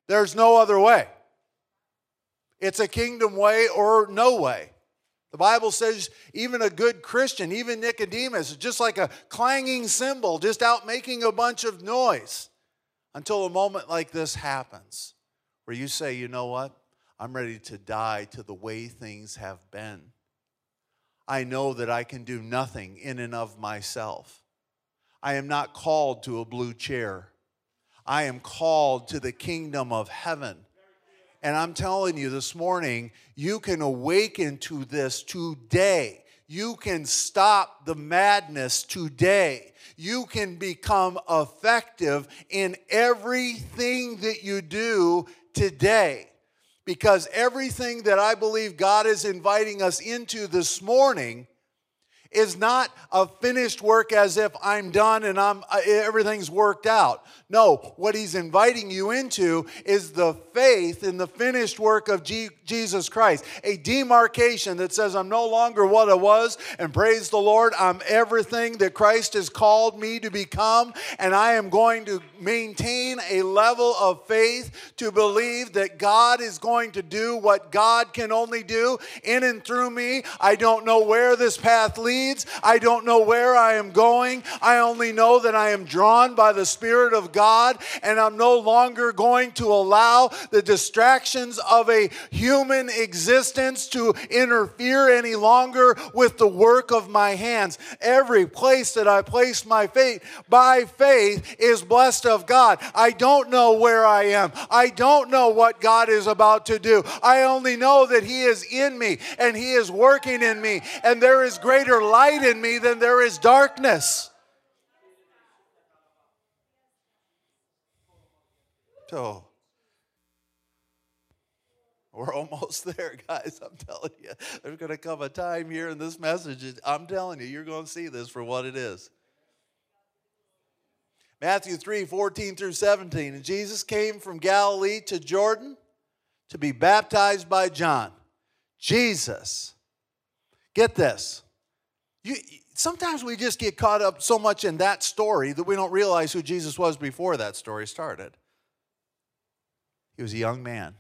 There's 0.08 0.34
no 0.34 0.56
other 0.56 0.80
way. 0.80 1.10
It's 2.62 2.80
a 2.80 2.88
kingdom 2.88 3.36
way 3.36 3.68
or 3.68 4.08
no 4.10 4.40
way. 4.40 4.70
The 5.34 5.38
Bible 5.38 5.72
says 5.72 6.10
even 6.34 6.62
a 6.62 6.70
good 6.70 7.02
Christian, 7.02 7.52
even 7.52 7.82
Nicodemus, 7.82 8.52
is 8.52 8.58
just 8.58 8.80
like 8.80 8.98
a 8.98 9.10
clanging 9.28 9.90
cymbal, 9.90 10.40
just 10.40 10.64
out 10.64 10.88
making 10.88 11.24
a 11.24 11.32
bunch 11.34 11.66
of 11.66 11.84
noise 11.84 12.48
until 13.14 13.46
a 13.46 13.50
moment 13.50 13.90
like 13.90 14.12
this 14.12 14.34
happens 14.34 15.14
where 15.66 15.76
you 15.76 15.90
say, 15.90 16.14
you 16.14 16.30
know 16.30 16.46
what? 16.46 16.74
I'm 17.20 17.36
ready 17.36 17.60
to 17.60 17.78
die 17.78 18.30
to 18.32 18.44
the 18.44 18.54
way 18.54 18.88
things 18.88 19.36
have 19.36 19.60
been. 19.72 20.14
I 21.28 21.44
know 21.44 21.74
that 21.74 21.90
I 21.90 22.04
can 22.04 22.24
do 22.24 22.42
nothing 22.42 22.98
in 22.98 23.20
and 23.20 23.36
of 23.36 23.60
myself. 23.60 24.42
I 25.22 25.34
am 25.34 25.48
not 25.48 25.74
called 25.74 26.24
to 26.24 26.40
a 26.40 26.46
blue 26.46 26.74
chair. 26.74 27.30
I 28.06 28.24
am 28.24 28.40
called 28.40 29.10
to 29.10 29.20
the 29.20 29.34
kingdom 29.34 29.92
of 29.92 30.08
heaven. 30.08 30.58
And 31.44 31.56
I'm 31.56 31.74
telling 31.74 32.18
you 32.18 32.30
this 32.30 32.56
morning, 32.56 33.12
you 33.36 33.60
can 33.60 33.82
awaken 33.82 34.58
to 34.60 34.86
this 34.86 35.22
today. 35.24 36.24
You 36.48 36.76
can 36.78 37.06
stop 37.06 37.86
the 37.86 37.96
madness 37.96 38.84
today. 38.84 39.74
You 39.98 40.26
can 40.26 40.56
become 40.56 41.20
effective 41.30 42.28
in 42.50 42.78
everything 42.90 44.18
that 44.22 44.44
you 44.44 44.62
do 44.62 45.28
today. 45.54 46.30
Because 46.88 47.28
everything 47.34 48.04
that 48.04 48.18
I 48.18 48.34
believe 48.34 48.78
God 48.78 49.06
is 49.06 49.26
inviting 49.26 49.82
us 49.82 50.00
into 50.00 50.48
this 50.48 50.82
morning 50.82 51.46
is 52.32 52.58
not 52.58 52.90
a 53.12 53.28
finished 53.28 53.82
work 53.82 54.14
as 54.14 54.38
if 54.38 54.54
I'm 54.64 54.92
done 54.92 55.26
and 55.26 55.38
I'm 55.38 55.66
uh, 55.70 55.82
everything's 55.86 56.50
worked 56.50 56.86
out. 56.86 57.26
No, 57.50 57.78
what 57.96 58.14
he's 58.14 58.36
inviting 58.36 58.92
you 58.92 59.12
into 59.12 59.68
is 59.86 60.12
the 60.12 60.34
faith 60.54 61.02
in 61.02 61.16
the 61.16 61.28
finished 61.28 61.80
work 61.80 62.10
of 62.10 62.22
G- 62.22 62.50
Jesus 62.66 63.08
Christ. 63.08 63.46
A 63.64 63.78
demarcation 63.78 64.76
that 64.78 64.92
says 64.92 65.16
I'm 65.16 65.30
no 65.30 65.48
longer 65.48 65.86
what 65.86 66.10
I 66.10 66.14
was 66.14 66.58
and 66.78 66.94
praise 66.94 67.30
the 67.30 67.38
Lord, 67.38 67.74
I'm 67.80 68.02
everything 68.06 68.80
that 68.80 68.94
Christ 68.94 69.34
has 69.36 69.48
called 69.48 69.98
me 69.98 70.20
to 70.20 70.30
become 70.30 70.94
and 71.20 71.34
I 71.34 71.54
am 71.54 71.70
going 71.70 72.04
to 72.06 72.22
maintain 72.38 73.20
a 73.30 73.44
level 73.44 73.96
of 73.98 74.28
faith 74.28 74.94
to 74.98 75.10
believe 75.10 75.72
that 75.74 75.98
God 75.98 76.42
is 76.42 76.58
going 76.58 76.92
to 76.92 77.02
do 77.02 77.38
what 77.38 77.72
God 77.72 78.12
can 78.12 78.34
only 78.34 78.62
do 78.62 78.98
in 79.24 79.46
and 79.46 79.64
through 79.64 79.92
me. 79.92 80.24
I 80.42 80.58
don't 80.58 80.84
know 80.84 81.02
where 81.02 81.38
this 81.38 81.58
path 81.58 81.98
leads. 81.98 82.46
I 82.62 82.78
don't 82.78 83.06
know 83.06 83.22
where 83.22 83.56
I 83.56 83.76
am 83.76 83.92
going. 83.92 84.44
I 84.62 84.80
only 84.80 85.14
know 85.14 85.40
that 85.40 85.56
I 85.56 85.70
am 85.70 85.86
drawn 85.86 86.36
by 86.36 86.52
the 86.52 86.66
Spirit 86.66 87.14
of 87.14 87.32
God 87.32 87.37
God, 87.38 87.78
and 88.02 88.20
I'm 88.20 88.36
no 88.36 88.58
longer 88.58 89.12
going 89.12 89.52
to 89.52 89.68
allow 89.68 90.32
the 90.50 90.64
distractions 90.64 91.60
of 91.60 91.88
a 91.88 92.10
human 92.32 92.90
existence 92.90 93.88
to 93.90 94.16
interfere 94.32 95.16
any 95.16 95.36
longer 95.36 95.96
with 96.16 96.40
the 96.40 96.48
work 96.48 96.92
of 96.92 97.12
my 97.12 97.36
hands. 97.36 97.78
Every 98.02 98.48
place 98.48 98.96
that 98.96 99.08
I 99.08 99.22
place 99.22 99.68
my 99.68 99.86
faith 99.86 100.24
by 100.50 100.86
faith 100.86 101.58
is 101.60 101.84
blessed 101.84 102.26
of 102.26 102.48
God. 102.48 102.80
I 102.96 103.12
don't 103.12 103.52
know 103.52 103.74
where 103.74 104.04
I 104.04 104.24
am. 104.24 104.52
I 104.72 104.90
don't 104.90 105.30
know 105.30 105.50
what 105.50 105.80
God 105.80 106.10
is 106.10 106.26
about 106.26 106.66
to 106.66 106.80
do. 106.80 107.04
I 107.22 107.44
only 107.44 107.78
know 107.78 108.08
that 108.08 108.24
He 108.24 108.46
is 108.46 108.64
in 108.64 108.98
me 108.98 109.20
and 109.38 109.56
He 109.56 109.74
is 109.74 109.92
working 109.92 110.42
in 110.42 110.60
me, 110.60 110.82
and 111.04 111.22
there 111.22 111.44
is 111.44 111.60
greater 111.60 112.02
light 112.02 112.42
in 112.42 112.60
me 112.60 112.80
than 112.80 112.98
there 112.98 113.22
is 113.22 113.38
darkness. 113.38 114.32
So, 119.10 119.46
we're 122.18 122.34
almost 122.34 122.84
there, 122.98 123.16
guys. 123.28 123.60
I'm 123.64 123.78
telling 123.78 124.12
you. 124.22 124.32
There's 124.64 124.78
going 124.78 124.92
to 124.92 124.98
come 124.98 125.22
a 125.22 125.30
time 125.30 125.70
here 125.70 125.90
in 125.90 125.98
this 125.98 126.20
message. 126.20 126.66
I'm 126.84 127.08
telling 127.08 127.40
you, 127.40 127.46
you're 127.46 127.64
going 127.64 127.86
to 127.86 127.92
see 127.92 128.08
this 128.08 128.28
for 128.28 128.44
what 128.44 128.66
it 128.66 128.76
is. 128.76 129.10
Matthew 131.40 131.78
3 131.78 132.06
14 132.06 132.56
through 132.56 132.74
17. 132.74 133.36
And 133.36 133.44
Jesus 133.44 133.84
came 133.84 134.20
from 134.20 134.40
Galilee 134.40 135.02
to 135.02 135.20
Jordan 135.20 135.78
to 136.50 136.58
be 136.58 136.72
baptized 136.72 137.48
by 137.48 137.70
John. 137.70 138.12
Jesus. 138.80 139.76
Get 140.74 140.96
this. 140.96 141.44
You, 142.24 142.36
sometimes 142.74 143.24
we 143.24 143.36
just 143.36 143.60
get 143.60 143.78
caught 143.78 144.02
up 144.02 144.22
so 144.22 144.40
much 144.40 144.64
in 144.64 144.78
that 144.78 145.04
story 145.04 145.54
that 145.54 145.64
we 145.64 145.76
don't 145.76 145.92
realize 145.92 146.34
who 146.34 146.42
Jesus 146.42 146.78
was 146.80 146.98
before 146.98 147.38
that 147.38 147.56
story 147.56 147.86
started. 147.86 148.38
He 150.18 150.24
was 150.24 150.34
a 150.34 150.38
young 150.38 150.64
man 150.64 150.96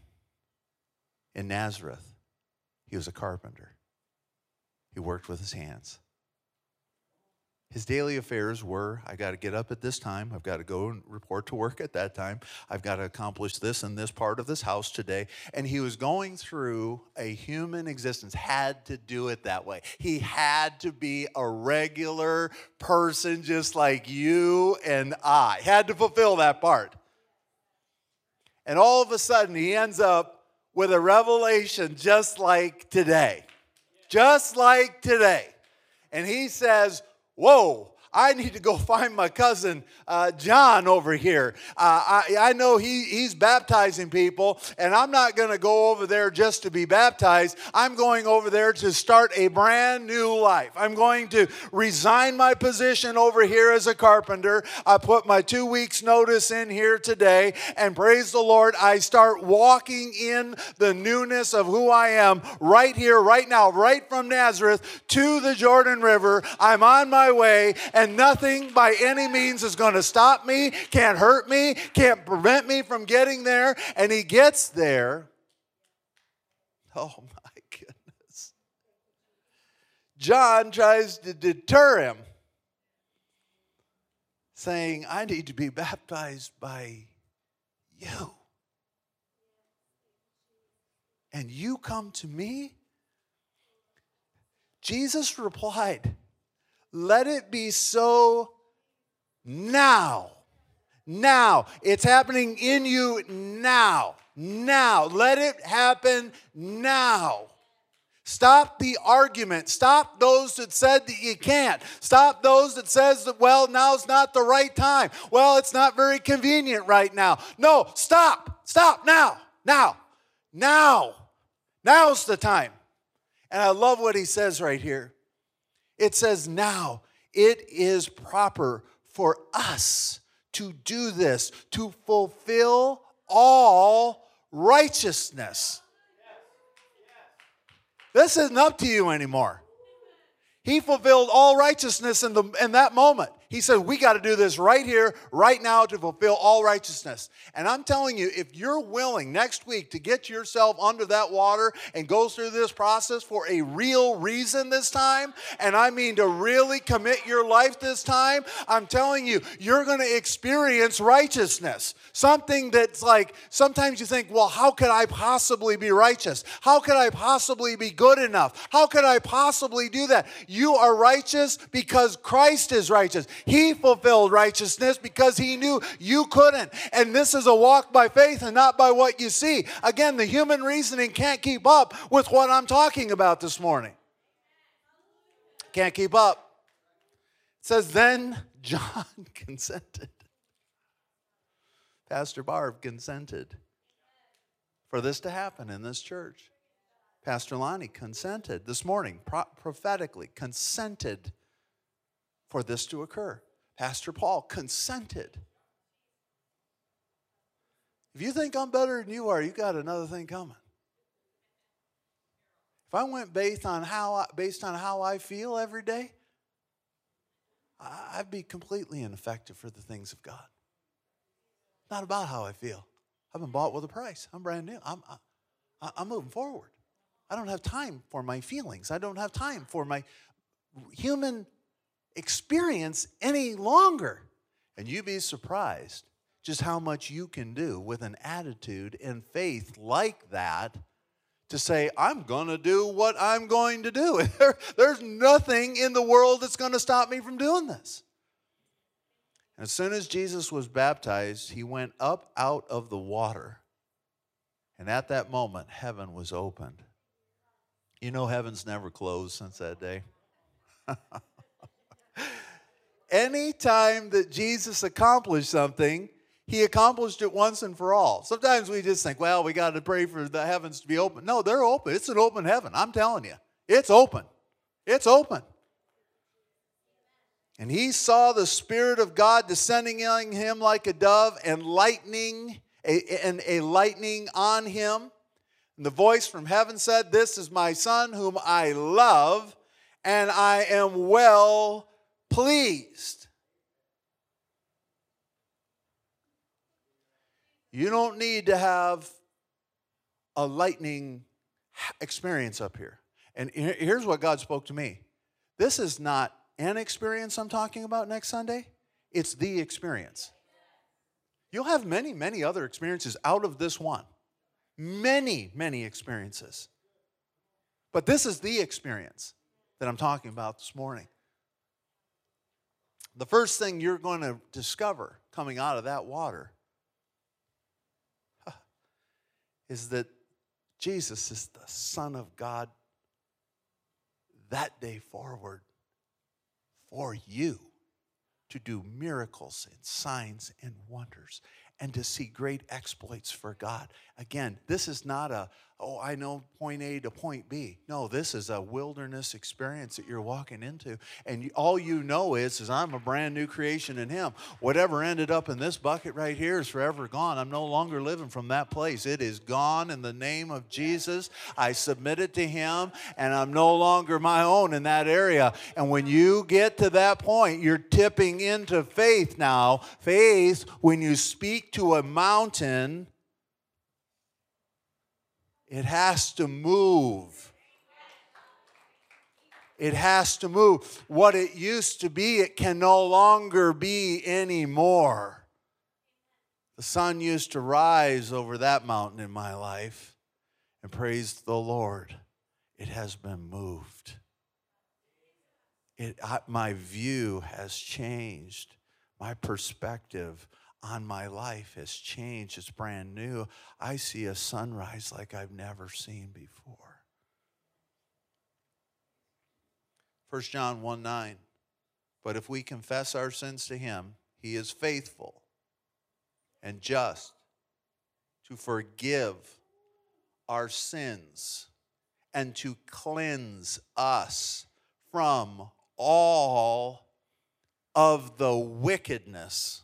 in 1.36 1.48
Nazareth. 1.48 2.16
He 2.88 2.96
was 2.96 3.08
a 3.08 3.12
carpenter. 3.12 3.76
He 4.94 5.00
worked 5.00 5.28
with 5.28 5.40
his 5.40 5.54
hands. 5.54 6.00
His 7.70 7.84
daily 7.84 8.16
affairs 8.16 8.64
were 8.64 9.02
I 9.06 9.18
got 9.18 9.32
to 9.32 9.38
get 9.38 9.54
up 9.54 9.72
at 9.72 9.82
this 9.82 10.00
time. 10.00 10.32
I've 10.34 10.44
got 10.44 10.58
to 10.58 10.64
go 10.64 10.88
and 10.88 11.04
report 11.06 11.48
to 11.48 11.56
work 11.56 11.82
at 11.82 11.94
that 11.94 12.16
time. 12.16 12.40
I've 12.70 12.82
got 12.82 12.96
to 12.96 13.04
accomplish 13.04 13.58
this 13.58 13.84
and 13.84 13.98
this 13.98 14.10
part 14.10 14.40
of 14.40 14.46
this 14.46 14.62
house 14.62 14.90
today. 14.90 15.28
And 15.54 15.68
he 15.68 15.82
was 15.82 15.98
going 15.98 16.38
through 16.38 17.02
a 17.18 17.34
human 17.34 17.88
existence, 17.88 18.34
had 18.34 18.86
to 18.86 18.98
do 18.98 19.28
it 19.28 19.44
that 19.44 19.66
way. 19.66 19.82
He 19.98 20.20
had 20.20 20.80
to 20.80 20.94
be 20.94 21.28
a 21.36 21.46
regular 21.46 22.52
person 22.80 23.44
just 23.44 23.76
like 23.76 24.10
you 24.10 24.78
and 24.86 25.14
I, 25.24 25.60
had 25.62 25.88
to 25.88 25.96
fulfill 25.96 26.38
that 26.38 26.62
part. 26.62 26.96
And 28.68 28.78
all 28.78 29.02
of 29.02 29.12
a 29.12 29.18
sudden, 29.18 29.56
he 29.56 29.76
ends 29.76 30.00
up 30.00 30.44
with 30.76 30.92
a 30.92 31.00
revelation 31.00 31.96
just 31.96 32.38
like 32.38 32.90
today. 32.90 33.46
Just 34.10 34.56
like 34.58 35.02
today. 35.02 35.48
And 36.12 36.28
he 36.28 36.50
says, 36.50 37.02
whoa, 37.36 37.92
I 38.14 38.34
need 38.34 38.54
to 38.54 38.60
go 38.60 38.78
find 38.88 39.16
my 39.16 39.30
cousin 39.30 39.84
uh, 40.08 40.32
John 40.32 40.88
over 40.88 41.14
here. 41.14 41.56
Uh, 41.76 42.22
I, 42.30 42.36
I 42.40 42.54
know 42.54 42.78
he, 42.78 43.04
he's 43.04 43.36
baptizing 43.36 44.10
people, 44.10 44.60
and 44.78 44.94
I'm 44.94 45.12
not 45.12 45.36
going 45.36 45.50
to 45.50 45.58
go 45.58 45.92
over 45.92 46.08
there 46.08 46.32
just 46.32 46.64
to 46.64 46.72
be 46.72 46.86
baptized. 46.86 47.58
I'm 47.74 47.96
going 47.96 48.28
over 48.28 48.50
there 48.50 48.74
to 48.74 48.94
start 48.94 49.32
a 49.36 49.48
brand 49.50 50.08
new 50.08 50.36
life. 50.36 50.72
I'm 50.76 50.94
going 50.94 51.28
to 51.30 51.48
resign 51.72 52.38
my 52.38 52.54
position 52.54 53.18
over 53.18 53.46
here 53.46 53.72
as 53.72 53.88
a 53.88 53.96
carpenter. 53.96 54.64
I 54.86 54.98
put 54.98 55.26
my 55.26 55.42
two 55.42 55.66
weeks' 55.66 56.04
notice 56.04 56.52
in 56.52 56.70
here 56.70 56.98
today, 56.98 57.54
and 57.76 57.96
praise 57.96 58.32
the 58.32 58.40
Lord, 58.40 58.76
I 58.82 59.00
start 59.00 59.44
walking 59.44 60.14
in 60.20 60.56
the 60.78 60.94
newness 60.94 61.54
of 61.54 61.66
who 61.66 61.90
I 61.90 62.10
am 62.10 62.42
right 62.60 62.96
here, 62.96 63.20
right 63.20 63.48
now, 63.48 63.72
right 63.72 64.08
from 64.08 64.30
Nazareth 64.30 65.04
to 65.10 65.40
the 65.40 65.56
Jordan 65.56 66.02
River. 66.02 66.44
I'm 66.60 66.84
on 66.84 67.10
my 67.10 67.32
way, 67.32 67.74
and 67.98 68.16
nothing 68.16 68.70
by 68.70 68.96
any 69.02 69.28
means 69.28 69.64
is 69.64 69.76
going 69.76 69.96
to 69.96 70.04
stop 70.04 70.46
me, 70.46 70.70
can't 70.92 71.18
hurt 71.18 71.50
me, 71.50 71.74
can't 71.94 72.26
prevent 72.26 72.68
me 72.68 72.84
from 72.84 73.06
getting 73.06 73.44
there. 73.44 73.76
And 73.96 74.12
he 74.12 74.24
gets 74.24 74.70
there. 74.70 75.30
Oh 77.00 77.14
my 77.20 77.62
goodness. 77.70 78.54
John 80.18 80.72
tries 80.72 81.20
to 81.20 81.34
deter 81.36 82.00
him, 82.02 82.18
saying, 84.56 85.06
I 85.08 85.26
need 85.26 85.46
to 85.46 85.54
be 85.54 85.70
baptized 85.70 86.54
by 86.60 87.06
you. 88.00 88.32
And 91.32 91.52
you 91.52 91.78
come 91.78 92.10
to 92.14 92.28
me? 92.28 92.74
Jesus 94.82 95.38
replied, 95.38 96.16
let 96.92 97.28
it 97.28 97.52
be 97.52 97.72
so 97.72 98.52
now. 99.44 100.32
Now. 101.06 101.66
It's 101.82 102.04
happening 102.04 102.58
in 102.58 102.86
you 102.86 103.24
now. 103.28 104.16
Now. 104.36 105.06
Let 105.06 105.38
it 105.38 105.66
happen 105.66 106.34
now. 106.54 107.48
Stop 108.24 108.80
the 108.80 108.98
argument. 109.06 109.70
Stop 109.70 110.20
those 110.20 110.58
that 110.58 110.74
said 110.74 111.08
that 111.08 111.22
you 111.22 111.38
can't. 111.38 111.82
Stop 112.02 112.44
those 112.44 112.76
that 112.76 112.90
says 112.90 113.24
that 113.24 113.40
well, 113.40 113.70
now's 113.70 114.06
not 114.06 114.34
the 114.34 114.44
right 114.44 114.76
time. 114.76 115.12
Well, 115.32 115.58
it's 115.58 115.74
not 115.74 115.96
very 115.96 116.20
convenient 116.20 116.88
right 116.88 117.14
now. 117.16 117.38
No, 117.58 117.88
stop. 117.96 118.60
Stop 118.66 119.06
now. 119.06 119.38
Now. 119.64 119.96
Now. 120.52 121.14
Now's 121.86 122.26
the 122.26 122.36
time. 122.36 122.74
And 123.50 123.62
I 123.62 123.70
love 123.70 124.00
what 124.02 124.18
he 124.18 124.26
says 124.26 124.60
right 124.60 124.82
here. 124.82 125.14
It 125.98 126.16
says, 126.16 126.48
now 126.48 127.02
it 127.34 127.68
is 127.70 128.10
proper 128.10 128.84
for 129.10 129.38
us 129.54 130.20
to 130.54 130.74
do 130.74 131.12
this, 131.12 131.52
to 131.72 131.94
fulfill 132.06 133.02
all 133.28 134.28
righteousness. 134.52 135.82
This 138.14 138.38
isn't 138.38 138.58
up 138.58 138.80
to 138.80 138.88
you 138.88 139.10
anymore. 139.10 139.62
He 140.64 140.80
fulfilled 140.80 141.30
all 141.32 141.56
righteousness 141.56 142.24
in, 142.24 142.34
the, 142.34 142.44
in 142.62 142.72
that 142.74 142.94
moment. 142.94 143.32
He 143.50 143.62
said, 143.62 143.78
We 143.78 143.98
got 143.98 144.14
to 144.14 144.20
do 144.20 144.36
this 144.36 144.60
right 144.60 144.86
here, 144.86 145.16
right 145.32 145.62
now 145.62 145.86
to 145.86 145.98
fulfill 145.98 146.36
all 146.36 146.64
righteousness. 146.64 147.30
And 147.56 147.66
I'm 147.66 147.86
telling 147.86 148.18
you, 148.18 148.30
if 148.36 148.54
you're 148.54 148.82
willing 148.82 149.32
next 149.32 149.66
week 149.66 149.92
to 149.92 150.00
get 150.00 150.28
yourself 150.28 150.78
under 150.82 151.06
that 151.06 151.32
water 151.32 151.72
and 151.94 152.08
go 152.08 152.28
through 152.28 152.50
this 152.50 152.74
process 152.74 153.24
for 153.24 153.48
a 153.50 153.62
real 153.62 154.18
reason 154.20 154.70
this 154.70 154.92
time, 154.92 155.34
and 155.62 155.78
I 155.78 155.92
mean 155.92 156.18
to 156.18 156.28
really 156.28 156.82
commit 156.82 157.26
your 157.26 157.48
life 157.48 157.80
this 157.80 158.04
time, 158.04 158.44
I'm 158.68 158.86
telling 158.86 159.26
you, 159.26 159.40
you're 159.60 159.86
going 159.86 160.00
to 160.00 160.18
experience 160.18 161.00
righteousness. 161.00 161.96
Something 162.12 162.70
that's 162.72 163.02
like, 163.02 163.34
sometimes 163.50 164.02
you 164.02 164.06
think, 164.06 164.28
well, 164.30 164.50
how 164.50 164.72
could 164.72 164.90
I 164.90 165.06
possibly 165.06 165.78
be 165.78 165.92
righteous? 165.92 166.44
How 166.60 166.82
could 166.82 166.98
I 166.98 167.12
possibly 167.12 167.78
be 167.78 167.92
good 167.92 168.20
enough? 168.20 168.68
How 168.72 168.88
could 168.88 169.06
I 169.06 169.20
possibly 169.20 169.88
do 169.88 170.08
that? 170.08 170.28
You 170.48 170.76
are 170.76 170.94
righteous 170.94 171.58
because 171.72 172.18
Christ 172.18 172.74
is 172.74 172.90
righteous. 172.90 173.26
He 173.46 173.74
fulfilled 173.74 174.32
righteousness 174.32 174.98
because 174.98 175.38
he 175.38 175.58
knew 175.58 175.82
you 176.00 176.26
couldn't. 176.26 176.72
And 176.94 177.16
this 177.16 177.34
is 177.34 177.48
a 177.48 177.56
walk 177.56 177.94
by 177.94 178.08
faith 178.08 178.42
and 178.42 178.56
not 178.56 178.78
by 178.78 178.92
what 178.92 179.20
you 179.20 179.30
see. 179.30 179.66
Again, 179.84 180.18
the 180.18 180.26
human 180.26 180.64
reasoning 180.64 181.12
can't 181.12 181.42
keep 181.42 181.66
up 181.68 181.94
with 182.12 182.32
what 182.32 182.50
I'm 182.50 182.68
talking 182.68 183.12
about 183.12 183.40
this 183.40 183.60
morning. 183.60 183.94
Can't 185.74 185.94
keep 185.94 186.16
up. 186.16 186.52
It 187.62 187.68
says, 187.68 187.92
Then 187.92 188.38
John 188.62 189.06
consented. 189.34 190.10
Pastor 192.10 192.42
Barb 192.42 192.82
consented 192.82 193.58
for 194.90 195.02
this 195.02 195.20
to 195.22 195.30
happen 195.30 195.70
in 195.70 195.82
this 195.82 196.02
church. 196.02 196.52
Pastor 197.24 197.58
Lonnie 197.58 197.90
consented 197.90 198.66
this 198.66 198.86
morning, 198.86 199.20
pro- 199.26 199.44
prophetically 199.62 200.30
consented 200.34 201.34
for 202.50 202.64
this 202.64 202.86
to 202.88 203.02
occur. 203.02 203.42
Pastor 203.78 204.12
Paul 204.12 204.42
consented. 204.42 205.38
If 208.16 208.22
you 208.22 208.32
think 208.32 208.56
I'm 208.56 208.72
better 208.72 209.04
than 209.04 209.14
you 209.14 209.30
are, 209.30 209.42
you 209.42 209.52
got 209.52 209.76
another 209.76 210.08
thing 210.08 210.26
coming. 210.26 210.56
If 212.88 212.96
I 212.96 213.04
went 213.04 213.34
based 213.34 213.66
on 213.66 213.84
how 213.84 214.16
I, 214.16 214.26
based 214.36 214.64
on 214.64 214.74
how 214.74 215.02
I 215.02 215.18
feel 215.18 215.58
every 215.58 215.84
day, 215.84 216.12
I'd 217.80 218.32
be 218.32 218.42
completely 218.44 219.04
ineffective 219.04 219.58
for 219.58 219.70
the 219.70 219.82
things 219.82 220.14
of 220.14 220.22
God. 220.24 220.46
Not 221.92 222.04
about 222.04 222.28
how 222.28 222.44
I 222.44 222.54
feel. 222.54 222.88
I've 223.34 223.42
been 223.42 223.52
bought 223.52 223.74
with 223.74 223.84
a 223.84 223.88
price. 223.88 224.28
I'm 224.34 224.42
brand 224.42 224.66
new. 224.66 224.80
I'm, 224.84 225.04
I, 225.82 225.92
I'm 225.96 226.08
moving 226.08 226.32
forward. 226.32 226.72
I 227.30 227.36
don't 227.36 227.50
have 227.50 227.62
time 227.62 228.02
for 228.10 228.24
my 228.24 228.42
feelings. 228.42 228.90
I 228.90 228.98
don't 228.98 229.18
have 229.18 229.32
time 229.32 229.66
for 229.68 229.86
my 229.86 230.04
human 230.92 231.46
experience 232.18 233.08
any 233.22 233.56
longer. 233.56 234.24
And 234.78 234.88
you'd 234.88 235.06
be 235.06 235.20
surprised 235.20 236.06
just 236.44 236.62
how 236.62 236.80
much 236.80 237.10
you 237.10 237.28
can 237.28 237.54
do 237.54 237.80
with 237.80 238.02
an 238.02 238.16
attitude 238.24 238.98
and 239.04 239.24
faith 239.34 239.78
like 239.78 240.30
that 240.30 240.78
to 241.50 241.58
say, 241.58 241.90
I'm 241.98 242.24
going 242.24 242.48
to 242.48 242.58
do 242.58 242.88
what 242.88 243.16
I'm 243.20 243.48
going 243.48 243.84
to 243.84 243.92
do. 243.92 244.22
There, 244.40 244.58
there's 244.76 245.02
nothing 245.02 245.78
in 245.78 245.94
the 245.94 246.02
world 246.02 246.42
that's 246.42 246.58
going 246.58 246.74
to 246.74 246.80
stop 246.80 247.10
me 247.10 247.20
from 247.20 247.38
doing 247.38 247.68
this. 247.68 248.04
As 249.58 249.72
soon 249.72 249.92
as 249.92 250.08
Jesus 250.08 250.52
was 250.52 250.68
baptized, 250.68 251.52
he 251.52 251.64
went 251.64 251.94
up 252.00 252.32
out 252.38 252.66
of 252.70 252.90
the 252.90 252.98
water. 252.98 253.60
And 254.78 254.90
at 254.90 255.08
that 255.08 255.32
moment, 255.32 255.70
heaven 255.70 256.14
was 256.14 256.32
opened. 256.32 256.84
You 258.00 258.12
know, 258.12 258.28
heaven's 258.28 258.66
never 258.66 258.92
closed 258.92 259.36
since 259.36 259.58
that 259.58 259.80
day. 259.80 260.04
Anytime 263.10 264.10
that 264.10 264.32
Jesus 264.32 264.84
accomplished 264.84 265.50
something, 265.50 266.10
he 266.46 266.64
accomplished 266.64 267.22
it 267.22 267.32
once 267.32 267.62
and 267.62 267.78
for 267.78 267.94
all. 267.94 268.24
Sometimes 268.24 268.70
we 268.70 268.82
just 268.82 269.04
think, 269.04 269.20
well, 269.20 269.44
we 269.44 269.54
got 269.54 269.72
to 269.72 269.82
pray 269.82 270.06
for 270.06 270.28
the 270.28 270.46
heavens 270.46 270.80
to 270.82 270.88
be 270.88 270.98
open. 270.98 271.26
No, 271.26 271.42
they're 271.42 271.64
open. 271.64 271.94
It's 271.94 272.10
an 272.10 272.18
open 272.18 272.46
heaven. 272.46 272.72
I'm 272.74 272.94
telling 272.94 273.26
you, 273.26 273.36
it's 273.68 273.90
open. 273.90 274.24
It's 274.86 275.08
open. 275.08 275.42
And 277.60 277.72
he 277.72 277.92
saw 277.92 278.34
the 278.34 278.46
Spirit 278.46 279.00
of 279.00 279.16
God 279.16 279.48
descending 279.48 280.06
on 280.06 280.32
him 280.32 280.60
like 280.60 280.88
a 280.88 280.94
dove 280.94 281.38
and 281.44 281.64
lightning, 281.64 282.60
a, 282.86 283.26
and 283.26 283.42
a 283.46 283.62
lightning 283.62 284.30
on 284.34 284.66
him. 284.66 285.12
And 285.76 285.86
the 285.86 285.92
voice 285.92 286.28
from 286.28 286.46
heaven 286.46 286.78
said, 286.78 287.12
This 287.12 287.38
is 287.38 287.52
my 287.52 287.74
Son 287.74 288.14
whom 288.14 288.38
I 288.46 288.72
love, 288.72 289.56
and 290.06 290.32
I 290.32 290.66
am 290.70 291.10
well 291.10 291.88
pleased. 292.30 293.28
You 297.72 297.90
don't 297.90 298.18
need 298.18 298.48
to 298.48 298.58
have 298.58 299.10
a 300.36 300.46
lightning 300.46 301.26
experience 302.02 302.62
up 302.62 302.78
here. 302.78 303.00
And 303.36 303.52
here's 303.52 304.06
what 304.06 304.20
God 304.20 304.40
spoke 304.40 304.66
to 304.66 304.74
me 304.74 305.02
this 305.58 305.80
is 305.80 306.00
not 306.00 306.34
an 306.60 306.78
experience 306.78 307.38
I'm 307.38 307.50
talking 307.50 307.84
about 307.84 308.08
next 308.08 308.30
Sunday, 308.30 308.68
it's 309.12 309.36
the 309.36 309.60
experience. 309.60 310.32
You'll 311.52 311.66
have 311.66 311.86
many, 311.86 312.14
many 312.14 312.44
other 312.44 312.66
experiences 312.66 313.16
out 313.24 313.46
of 313.46 313.58
this 313.58 313.80
one. 313.80 314.04
Many, 314.78 315.52
many 315.56 315.86
experiences. 315.86 316.70
But 317.94 318.06
this 318.06 318.26
is 318.26 318.42
the 318.42 318.60
experience 318.60 319.34
that 319.80 319.88
I'm 319.88 319.98
talking 319.98 320.30
about 320.30 320.60
this 320.60 320.76
morning. 320.76 321.08
The 323.18 323.26
first 323.26 323.58
thing 323.58 323.82
you're 323.82 323.98
going 323.98 324.22
to 324.22 324.40
discover 324.52 325.20
coming 325.32 325.58
out 325.58 325.78
of 325.78 325.86
that 325.86 326.06
water 326.06 326.52
is 329.70 329.90
that 329.90 330.06
Jesus 330.80 331.32
is 331.32 331.48
the 331.48 331.66
Son 331.66 332.16
of 332.16 332.36
God 332.36 332.70
that 334.50 334.80
day 334.80 335.00
forward 335.00 335.62
for 336.92 337.18
you 337.28 337.60
to 338.50 338.60
do 338.60 338.84
miracles 338.98 339.68
and 339.70 339.80
signs 339.82 340.54
and 340.62 340.74
wonders 340.88 341.42
and 341.80 341.94
to 341.96 342.04
see 342.04 342.26
great 342.26 342.62
exploits 342.70 343.32
for 343.32 343.56
God. 343.56 343.90
Again, 344.18 344.60
this 344.68 344.88
is 344.88 345.06
not 345.06 345.32
a, 345.32 345.50
oh, 345.80 346.00
I 346.00 346.16
know 346.16 346.44
point 346.58 346.82
A 346.82 347.00
to 347.02 347.12
point 347.12 347.48
B. 347.50 347.78
No, 347.88 348.08
this 348.08 348.34
is 348.34 348.50
a 348.50 348.60
wilderness 348.60 349.36
experience 349.36 349.96
that 349.98 350.08
you're 350.08 350.22
walking 350.22 350.64
into. 350.64 350.98
And 351.26 351.52
all 351.54 351.78
you 351.78 352.02
know 352.02 352.34
is, 352.34 352.60
is 352.60 352.70
I'm 352.70 352.96
a 352.96 353.00
brand 353.00 353.36
new 353.36 353.46
creation 353.46 354.00
in 354.00 354.10
Him. 354.10 354.34
Whatever 354.60 355.04
ended 355.04 355.30
up 355.30 355.50
in 355.50 355.60
this 355.60 355.78
bucket 355.78 356.16
right 356.16 356.36
here 356.36 356.60
is 356.60 356.68
forever 356.68 357.08
gone. 357.08 357.38
I'm 357.38 357.52
no 357.52 357.66
longer 357.66 358.02
living 358.02 358.30
from 358.30 358.48
that 358.48 358.72
place. 358.72 359.06
It 359.06 359.22
is 359.22 359.38
gone 359.38 359.92
in 359.92 360.02
the 360.02 360.14
name 360.14 360.50
of 360.50 360.68
Jesus. 360.68 361.30
I 361.56 361.74
submit 361.74 362.20
it 362.20 362.34
to 362.36 362.48
Him, 362.48 362.92
and 363.16 363.34
I'm 363.34 363.54
no 363.54 363.76
longer 363.76 364.20
my 364.20 364.42
own 364.42 364.74
in 364.74 364.84
that 364.84 365.08
area. 365.08 365.54
And 365.76 365.92
when 365.92 366.08
you 366.08 366.44
get 366.48 366.78
to 366.78 366.90
that 366.92 367.20
point, 367.20 367.62
you're 367.62 367.78
tipping 367.78 368.40
into 368.40 368.84
faith 368.84 369.38
now. 369.38 369.82
Faith, 370.00 370.66
when 370.82 371.04
you 371.04 371.16
speak 371.16 371.72
to 371.74 371.96
a 371.96 372.04
mountain, 372.04 373.08
it 375.68 375.86
has 375.86 376.32
to 376.34 376.48
move. 376.48 377.54
It 379.78 379.94
has 379.94 380.38
to 380.38 380.50
move. 380.50 381.04
What 381.08 381.36
it 381.36 381.56
used 381.56 382.02
to 382.02 382.10
be, 382.10 382.40
it 382.40 382.56
can 382.56 382.80
no 382.80 383.06
longer 383.06 383.74
be 383.74 384.26
anymore. 384.26 385.46
The 386.78 386.84
sun 386.84 387.22
used 387.22 387.52
to 387.52 387.60
rise 387.60 388.32
over 388.32 388.58
that 388.60 388.86
mountain 388.86 389.20
in 389.20 389.32
my 389.32 389.56
life, 389.56 390.16
and 390.84 390.92
praise 390.92 391.42
the 391.42 391.58
Lord, 391.58 392.16
it 392.78 392.88
has 392.88 393.16
been 393.16 393.50
moved. 393.50 394.14
It, 395.98 396.20
I, 396.24 396.40
my 396.48 396.74
view 396.74 397.42
has 397.42 397.76
changed, 397.76 398.76
my 399.20 399.34
perspective 399.34 400.48
on 400.84 401.06
my 401.06 401.28
life 401.28 401.74
has 401.76 401.92
changed. 401.92 402.58
It's 402.58 402.70
brand 402.70 403.16
new. 403.16 403.48
I 403.80 403.96
see 403.96 404.26
a 404.26 404.36
sunrise 404.36 405.12
like 405.16 405.34
I've 405.34 405.52
never 405.52 405.90
seen 405.90 406.30
before. 406.34 407.02
1 410.30 410.42
John 410.44 410.82
1 410.82 411.02
9. 411.02 411.36
But 412.24 412.36
if 412.36 412.50
we 412.50 412.62
confess 412.62 413.16
our 413.16 413.32
sins 413.32 413.68
to 413.68 413.78
him, 413.78 414.16
he 414.42 414.56
is 414.56 414.72
faithful 414.72 415.42
and 416.62 416.82
just 416.82 417.34
to 418.48 418.56
forgive 418.56 419.36
our 420.50 420.70
sins 420.70 421.68
and 422.34 422.56
to 422.56 422.76
cleanse 422.90 423.80
us 423.96 424.66
from 425.12 425.70
all 425.96 427.08
of 427.96 428.38
the 428.38 428.56
wickedness 428.56 429.84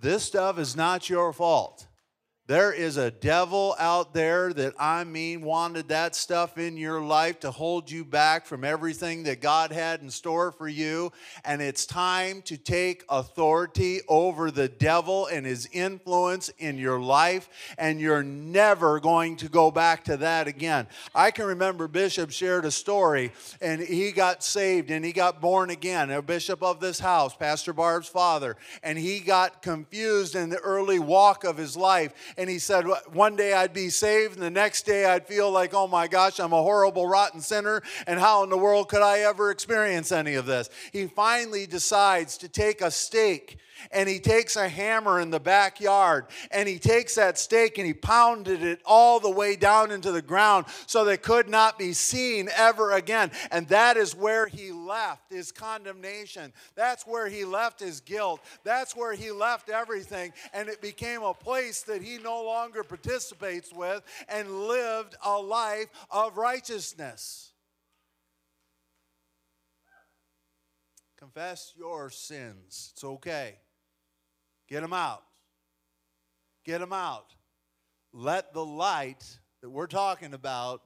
this 0.00 0.24
stuff 0.24 0.58
is 0.58 0.76
not 0.76 1.08
your 1.08 1.32
fault. 1.32 1.86
There 2.48 2.72
is 2.72 2.96
a 2.96 3.10
devil 3.10 3.76
out 3.78 4.14
there 4.14 4.54
that 4.54 4.72
I 4.78 5.04
mean 5.04 5.42
wanted 5.42 5.88
that 5.88 6.16
stuff 6.16 6.56
in 6.56 6.78
your 6.78 7.02
life 7.02 7.40
to 7.40 7.50
hold 7.50 7.90
you 7.90 8.06
back 8.06 8.46
from 8.46 8.64
everything 8.64 9.24
that 9.24 9.42
God 9.42 9.70
had 9.70 10.00
in 10.00 10.08
store 10.08 10.50
for 10.50 10.66
you. 10.66 11.12
And 11.44 11.60
it's 11.60 11.84
time 11.84 12.40
to 12.46 12.56
take 12.56 13.04
authority 13.10 14.00
over 14.08 14.50
the 14.50 14.66
devil 14.66 15.26
and 15.26 15.44
his 15.44 15.68
influence 15.72 16.48
in 16.56 16.78
your 16.78 16.98
life. 16.98 17.50
And 17.76 18.00
you're 18.00 18.22
never 18.22 18.98
going 18.98 19.36
to 19.36 19.50
go 19.50 19.70
back 19.70 20.04
to 20.04 20.16
that 20.16 20.48
again. 20.48 20.86
I 21.14 21.32
can 21.32 21.44
remember 21.44 21.86
Bishop 21.86 22.30
shared 22.30 22.64
a 22.64 22.70
story 22.70 23.30
and 23.60 23.78
he 23.78 24.10
got 24.10 24.42
saved 24.42 24.90
and 24.90 25.04
he 25.04 25.12
got 25.12 25.42
born 25.42 25.68
again. 25.68 26.10
A 26.10 26.22
bishop 26.22 26.62
of 26.62 26.80
this 26.80 26.98
house, 26.98 27.36
Pastor 27.36 27.74
Barb's 27.74 28.08
father. 28.08 28.56
And 28.82 28.96
he 28.96 29.20
got 29.20 29.60
confused 29.60 30.34
in 30.34 30.48
the 30.48 30.56
early 30.60 30.98
walk 30.98 31.44
of 31.44 31.58
his 31.58 31.76
life 31.76 32.14
and 32.38 32.48
he 32.48 32.60
said, 32.60 32.86
One 33.12 33.34
day 33.34 33.52
I'd 33.52 33.74
be 33.74 33.90
saved, 33.90 34.34
and 34.34 34.42
the 34.42 34.50
next 34.50 34.86
day 34.86 35.04
I'd 35.04 35.26
feel 35.26 35.50
like, 35.50 35.74
oh 35.74 35.88
my 35.88 36.06
gosh, 36.06 36.38
I'm 36.38 36.52
a 36.52 36.62
horrible, 36.62 37.06
rotten 37.06 37.40
sinner, 37.40 37.82
and 38.06 38.20
how 38.20 38.44
in 38.44 38.48
the 38.48 38.56
world 38.56 38.88
could 38.88 39.02
I 39.02 39.18
ever 39.20 39.50
experience 39.50 40.12
any 40.12 40.34
of 40.34 40.46
this? 40.46 40.70
He 40.92 41.08
finally 41.08 41.66
decides 41.66 42.38
to 42.38 42.48
take 42.48 42.80
a 42.80 42.92
stake 42.92 43.58
and 43.90 44.08
he 44.08 44.18
takes 44.18 44.56
a 44.56 44.68
hammer 44.68 45.20
in 45.20 45.30
the 45.30 45.40
backyard 45.40 46.26
and 46.50 46.68
he 46.68 46.78
takes 46.78 47.14
that 47.14 47.38
stake 47.38 47.78
and 47.78 47.86
he 47.86 47.94
pounded 47.94 48.62
it 48.62 48.80
all 48.84 49.20
the 49.20 49.30
way 49.30 49.56
down 49.56 49.90
into 49.90 50.12
the 50.12 50.22
ground 50.22 50.66
so 50.86 51.04
they 51.04 51.16
could 51.16 51.48
not 51.48 51.78
be 51.78 51.92
seen 51.92 52.48
ever 52.56 52.92
again. 52.92 53.30
And 53.50 53.68
that 53.68 53.96
is 53.96 54.14
where 54.14 54.46
he 54.46 54.72
left 54.72 55.30
his 55.30 55.52
condemnation. 55.52 56.52
That's 56.74 57.06
where 57.06 57.28
he 57.28 57.44
left 57.44 57.80
his 57.80 58.00
guilt. 58.00 58.40
That's 58.64 58.96
where 58.96 59.14
he 59.14 59.30
left 59.30 59.68
everything. 59.68 60.32
And 60.52 60.68
it 60.68 60.80
became 60.80 61.22
a 61.22 61.34
place 61.34 61.82
that 61.82 62.02
he 62.02 62.18
no 62.18 62.42
longer 62.42 62.82
participates 62.82 63.72
with 63.72 64.02
and 64.28 64.66
lived 64.66 65.16
a 65.24 65.38
life 65.38 65.88
of 66.10 66.36
righteousness. 66.36 67.52
Confess 71.18 71.74
your 71.76 72.10
sins. 72.10 72.90
It's 72.92 73.02
okay. 73.02 73.56
Get 74.68 74.82
them 74.82 74.92
out. 74.92 75.22
Get 76.64 76.80
them 76.80 76.92
out. 76.92 77.34
Let 78.12 78.52
the 78.52 78.64
light 78.64 79.38
that 79.62 79.70
we're 79.70 79.86
talking 79.86 80.34
about 80.34 80.82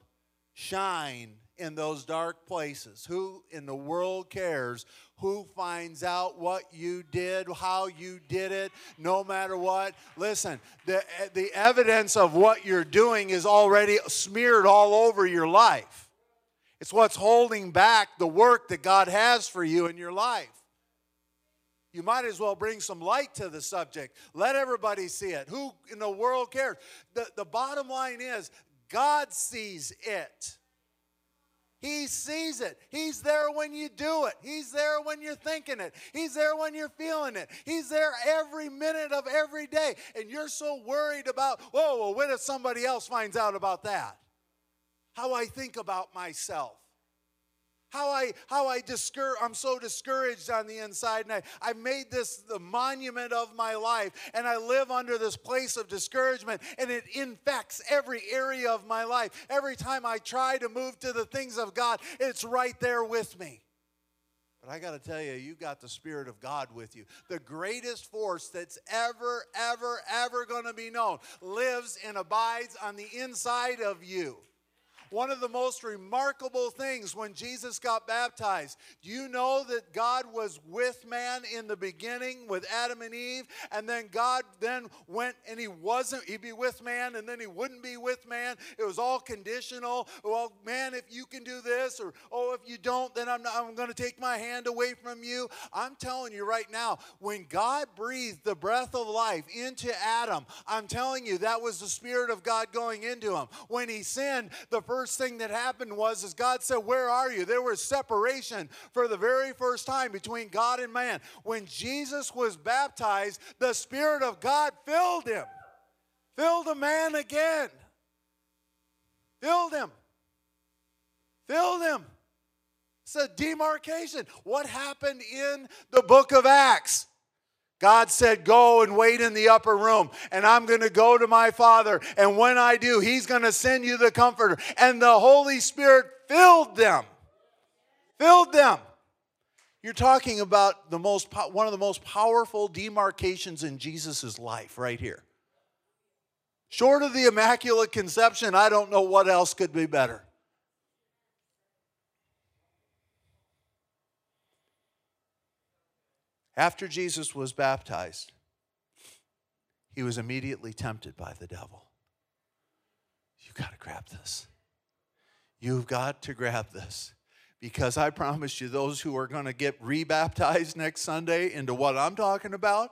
shine 0.55 1.35
in 1.59 1.75
those 1.75 2.05
dark 2.05 2.47
places. 2.47 3.05
Who 3.09 3.42
in 3.51 3.66
the 3.66 3.75
world 3.75 4.31
cares? 4.31 4.87
Who 5.18 5.47
finds 5.55 6.03
out 6.03 6.38
what 6.38 6.64
you 6.73 7.03
did, 7.03 7.47
how 7.57 7.87
you 7.87 8.21
did 8.29 8.53
it, 8.53 8.73
no 8.99 9.23
matter 9.23 9.57
what? 9.57 9.95
Listen, 10.16 10.61
the, 10.87 11.05
the 11.35 11.51
evidence 11.55 12.16
of 12.16 12.35
what 12.35 12.64
you're 12.64 12.85
doing 12.85 13.31
is 13.31 13.47
already 13.47 13.99
smeared 14.09 14.66
all 14.66 14.95
over 14.95 15.27
your 15.27 15.47
life. 15.47 16.09
It's 16.81 16.92
what's 16.92 17.14
holding 17.14 17.71
back 17.71 18.09
the 18.18 18.27
work 18.27 18.68
that 18.68 18.83
God 18.83 19.07
has 19.07 19.49
for 19.49 19.62
you 19.62 19.87
in 19.87 19.97
your 19.97 20.12
life. 20.12 20.49
You 21.92 22.02
might 22.02 22.24
as 22.24 22.40
well 22.40 22.55
bring 22.55 22.81
some 22.81 23.00
light 23.00 23.35
to 23.35 23.48
the 23.48 23.61
subject. 23.61 24.16
Let 24.33 24.57
everybody 24.57 25.09
see 25.09 25.33
it. 25.33 25.48
Who 25.48 25.72
in 25.90 25.98
the 25.98 26.11
world 26.11 26.50
cares? 26.50 26.76
The, 27.14 27.26
the 27.37 27.44
bottom 27.44 27.88
line 27.88 28.20
is 28.20 28.50
God 28.88 29.33
sees 29.33 29.92
it. 30.00 30.59
He 31.81 32.07
sees 32.07 32.61
it. 32.61 32.78
He's 32.90 33.22
there 33.22 33.50
when 33.50 33.74
you 33.74 33.88
do 33.88 34.26
it. 34.26 34.35
He's 34.40 34.70
there 34.70 35.02
when 35.02 35.20
you're 35.20 35.35
thinking 35.35 35.81
it. 35.81 35.92
He's 36.12 36.33
there 36.33 36.57
when 36.57 36.74
you're 36.74 36.88
feeling 36.88 37.35
it. 37.35 37.50
He's 37.64 37.88
there 37.88 38.12
every 38.26 38.68
minute 38.68 39.11
of 39.12 39.26
every 39.26 39.66
day. 39.66 39.96
And 40.14 40.31
you're 40.31 40.48
so 40.48 40.81
worried 40.87 41.26
about, 41.26 41.61
whoa, 41.72 41.98
well, 41.98 42.14
what 42.14 42.31
if 42.31 42.40
somebody 42.40 42.85
else 42.85 43.09
finds 43.09 43.37
out 43.37 43.57
about 43.57 43.83
that? 43.83 44.16
How 45.14 45.35
I 45.35 45.46
think 45.46 45.76
about 45.76 46.14
myself 46.14 46.82
how 47.92 48.09
I 48.09 48.33
how 48.46 48.66
I 48.68 48.81
discour- 48.81 49.37
I'm 49.40 49.55
so 49.55 49.78
discouraged 49.78 50.50
on 50.50 50.66
the 50.66 50.78
inside, 50.78 51.26
and 51.26 51.33
I, 51.33 51.42
I 51.61 51.74
made 51.74 52.11
this 52.11 52.38
the 52.48 52.59
monument 52.59 53.33
of 53.33 53.55
my 53.55 53.74
life, 53.74 54.12
and 54.35 54.46
I 54.46 54.57
live 54.57 54.90
under 54.90 55.18
this 55.18 55.37
place 55.37 55.76
of 55.76 55.88
discouragement, 55.88 56.62
and 56.78 56.90
it 56.90 57.05
infects 57.14 57.83
every 57.90 58.22
area 58.33 58.70
of 58.70 58.87
my 58.87 59.05
life. 59.05 59.46
Every 59.50 59.76
time 59.76 60.07
I 60.07 60.18
try 60.18 60.59
to 60.59 60.68
move 60.68 60.98
to 61.00 61.12
the 61.12 61.26
things 61.26 61.59
of 61.59 61.74
God, 61.74 62.00
it's 62.18 62.44
right 62.44 62.78
there 62.81 63.05
with 63.05 63.38
me. 63.38 63.61
But 64.62 64.70
I 64.70 64.78
got 64.78 64.92
to 64.92 64.98
tell 64.98 65.20
you, 65.20 65.33
you 65.33 65.55
got 65.55 65.81
the 65.81 65.88
Spirit 65.88 66.28
of 66.28 66.38
God 66.38 66.68
with 66.72 66.94
you. 66.94 67.05
The 67.28 67.40
greatest 67.40 68.09
force 68.11 68.48
that's 68.48 68.78
ever, 68.88 69.44
ever, 69.55 70.00
ever 70.11 70.46
going 70.46 70.64
to 70.64 70.72
be 70.72 70.88
known 70.88 71.18
lives 71.40 71.98
and 72.07 72.16
abides 72.16 72.76
on 72.83 72.94
the 72.94 73.09
inside 73.12 73.81
of 73.81 74.05
you. 74.05 74.38
One 75.12 75.31
of 75.31 75.40
the 75.40 75.48
most 75.48 75.85
remarkable 75.85 76.70
things 76.70 77.14
when 77.14 77.35
Jesus 77.35 77.79
got 77.79 78.07
baptized, 78.07 78.79
do 79.03 79.11
you 79.11 79.29
know 79.29 79.62
that 79.68 79.92
God 79.92 80.25
was 80.33 80.59
with 80.66 81.05
man 81.07 81.42
in 81.55 81.66
the 81.66 81.77
beginning 81.77 82.48
with 82.48 82.64
Adam 82.72 83.03
and 83.03 83.14
Eve? 83.14 83.44
And 83.72 83.87
then 83.87 84.09
God 84.11 84.44
then 84.59 84.87
went 85.07 85.37
and 85.46 85.61
he 85.61 85.68
wasn't, 85.68 86.25
he'd 86.25 86.40
be 86.40 86.55
with 86.55 86.83
man 86.83 87.16
and 87.16 87.29
then 87.29 87.38
he 87.38 87.46
wouldn't 87.46 87.83
be 87.83 87.98
with 87.98 88.27
man. 88.27 88.57
It 88.79 88.87
was 88.87 88.98
all 88.98 89.20
conditional. 89.20 90.09
Well, 90.25 90.55
man, 90.64 90.94
if 90.94 91.05
you 91.11 91.27
can 91.27 91.44
do 91.44 91.61
this, 91.61 92.01
or 92.01 92.14
oh, 92.33 92.55
if 92.55 92.66
you 92.66 92.79
don't, 92.79 93.14
then 93.14 93.29
I'm, 93.29 93.42
I'm 93.53 93.75
going 93.75 93.88
to 93.88 93.94
take 93.94 94.18
my 94.18 94.38
hand 94.38 94.66
away 94.66 94.94
from 94.94 95.22
you. 95.22 95.46
I'm 95.75 95.94
telling 95.96 96.33
you 96.33 96.48
right 96.48 96.72
now, 96.72 97.01
when 97.18 97.44
God 97.51 97.85
breathed 97.96 98.44
the 98.44 98.55
breath 98.55 98.94
of 98.94 99.07
life 99.07 99.44
into 99.55 99.92
Adam, 100.03 100.46
I'm 100.66 100.87
telling 100.87 101.27
you, 101.27 101.37
that 101.38 101.61
was 101.61 101.81
the 101.81 101.87
Spirit 101.87 102.31
of 102.31 102.42
God 102.42 102.68
going 102.72 103.03
into 103.03 103.37
him. 103.37 103.48
When 103.68 103.90
he 103.90 104.03
sinned, 104.03 104.53
the 104.70 104.81
first 104.81 105.02
first 105.03 105.19
thing 105.19 105.38
that 105.38 105.51
happened 105.51 105.97
was 105.97 106.23
is 106.23 106.33
God 106.33 106.62
said, 106.62 106.77
"Where 106.77 107.11
are 107.11 107.33
you?" 107.33 107.45
There 107.45 107.61
was 107.61 107.83
separation 107.83 108.71
for 108.93 109.09
the 109.09 109.17
very 109.17 109.53
first 109.53 109.85
time 109.85 110.12
between 110.12 110.49
God 110.49 110.79
and 110.79 110.93
man. 110.93 111.21
When 111.43 111.67
Jesus 111.67 112.33
was 112.33 112.57
baptized, 112.57 113.41
the 113.59 113.73
spirit 113.73 114.23
of 114.23 114.38
God 114.38 114.73
filled 114.87 115.25
him. 115.25 115.45
Filled 116.37 116.69
a 116.69 116.77
man 116.77 117.17
again. 117.17 117.69
Filled 119.41 119.73
him. 119.73 119.91
Filled 121.49 121.83
him. 121.83 122.07
It's 123.03 123.17
a 123.17 123.27
demarcation. 123.27 124.25
What 124.45 124.67
happened 124.67 125.21
in 125.23 125.69
the 125.91 126.05
book 126.05 126.31
of 126.31 126.47
Acts? 126.47 127.07
God 127.83 128.12
said, 128.12 128.45
Go 128.45 128.83
and 128.83 128.97
wait 128.97 129.21
in 129.21 129.35
the 129.35 129.49
upper 129.49 129.77
room, 129.77 130.11
and 130.31 130.47
I'm 130.47 130.66
going 130.66 130.83
to 130.83 130.88
go 130.88 131.18
to 131.18 131.27
my 131.27 131.51
Father. 131.51 132.01
And 132.16 132.38
when 132.38 132.57
I 132.57 132.77
do, 132.77 133.01
He's 133.01 133.27
going 133.27 133.42
to 133.42 133.51
send 133.51 133.85
you 133.85 133.99
the 133.99 134.12
Comforter. 134.12 134.57
And 134.77 135.03
the 135.03 135.18
Holy 135.18 135.59
Spirit 135.59 136.07
filled 136.29 136.77
them. 136.77 137.05
Filled 138.21 138.53
them. 138.53 138.79
You're 139.83 139.95
talking 139.95 140.38
about 140.40 140.92
the 140.92 140.99
most, 141.01 141.35
one 141.51 141.66
of 141.66 141.73
the 141.73 141.79
most 141.79 142.05
powerful 142.05 142.68
demarcations 142.68 143.64
in 143.64 143.79
Jesus' 143.79 144.38
life 144.38 144.79
right 144.79 145.01
here. 145.01 145.25
Short 146.68 147.03
of 147.03 147.12
the 147.12 147.27
Immaculate 147.27 147.90
Conception, 147.90 148.55
I 148.55 148.68
don't 148.68 148.92
know 148.92 149.03
what 149.03 149.29
else 149.29 149.55
could 149.55 149.73
be 149.73 149.87
better. 149.87 150.23
After 156.57 156.87
Jesus 156.87 157.35
was 157.35 157.53
baptized, 157.53 158.33
he 159.95 160.03
was 160.03 160.19
immediately 160.19 160.73
tempted 160.73 161.17
by 161.17 161.35
the 161.38 161.47
devil. 161.47 161.85
You 163.41 163.53
got 163.55 163.73
to 163.73 163.79
grab 163.79 164.09
this. 164.09 164.47
You've 165.61 165.87
got 165.87 166.23
to 166.23 166.35
grab 166.35 166.73
this. 166.73 167.15
Because 167.61 167.97
I 167.97 168.11
promise 168.11 168.61
you, 168.61 168.69
those 168.69 169.01
who 169.01 169.17
are 169.17 169.29
going 169.29 169.45
to 169.45 169.53
get 169.53 169.77
rebaptized 169.81 170.77
next 170.77 171.03
Sunday 171.03 171.53
into 171.53 171.75
what 171.75 171.97
I'm 171.97 172.17
talking 172.17 172.55
about, 172.55 172.91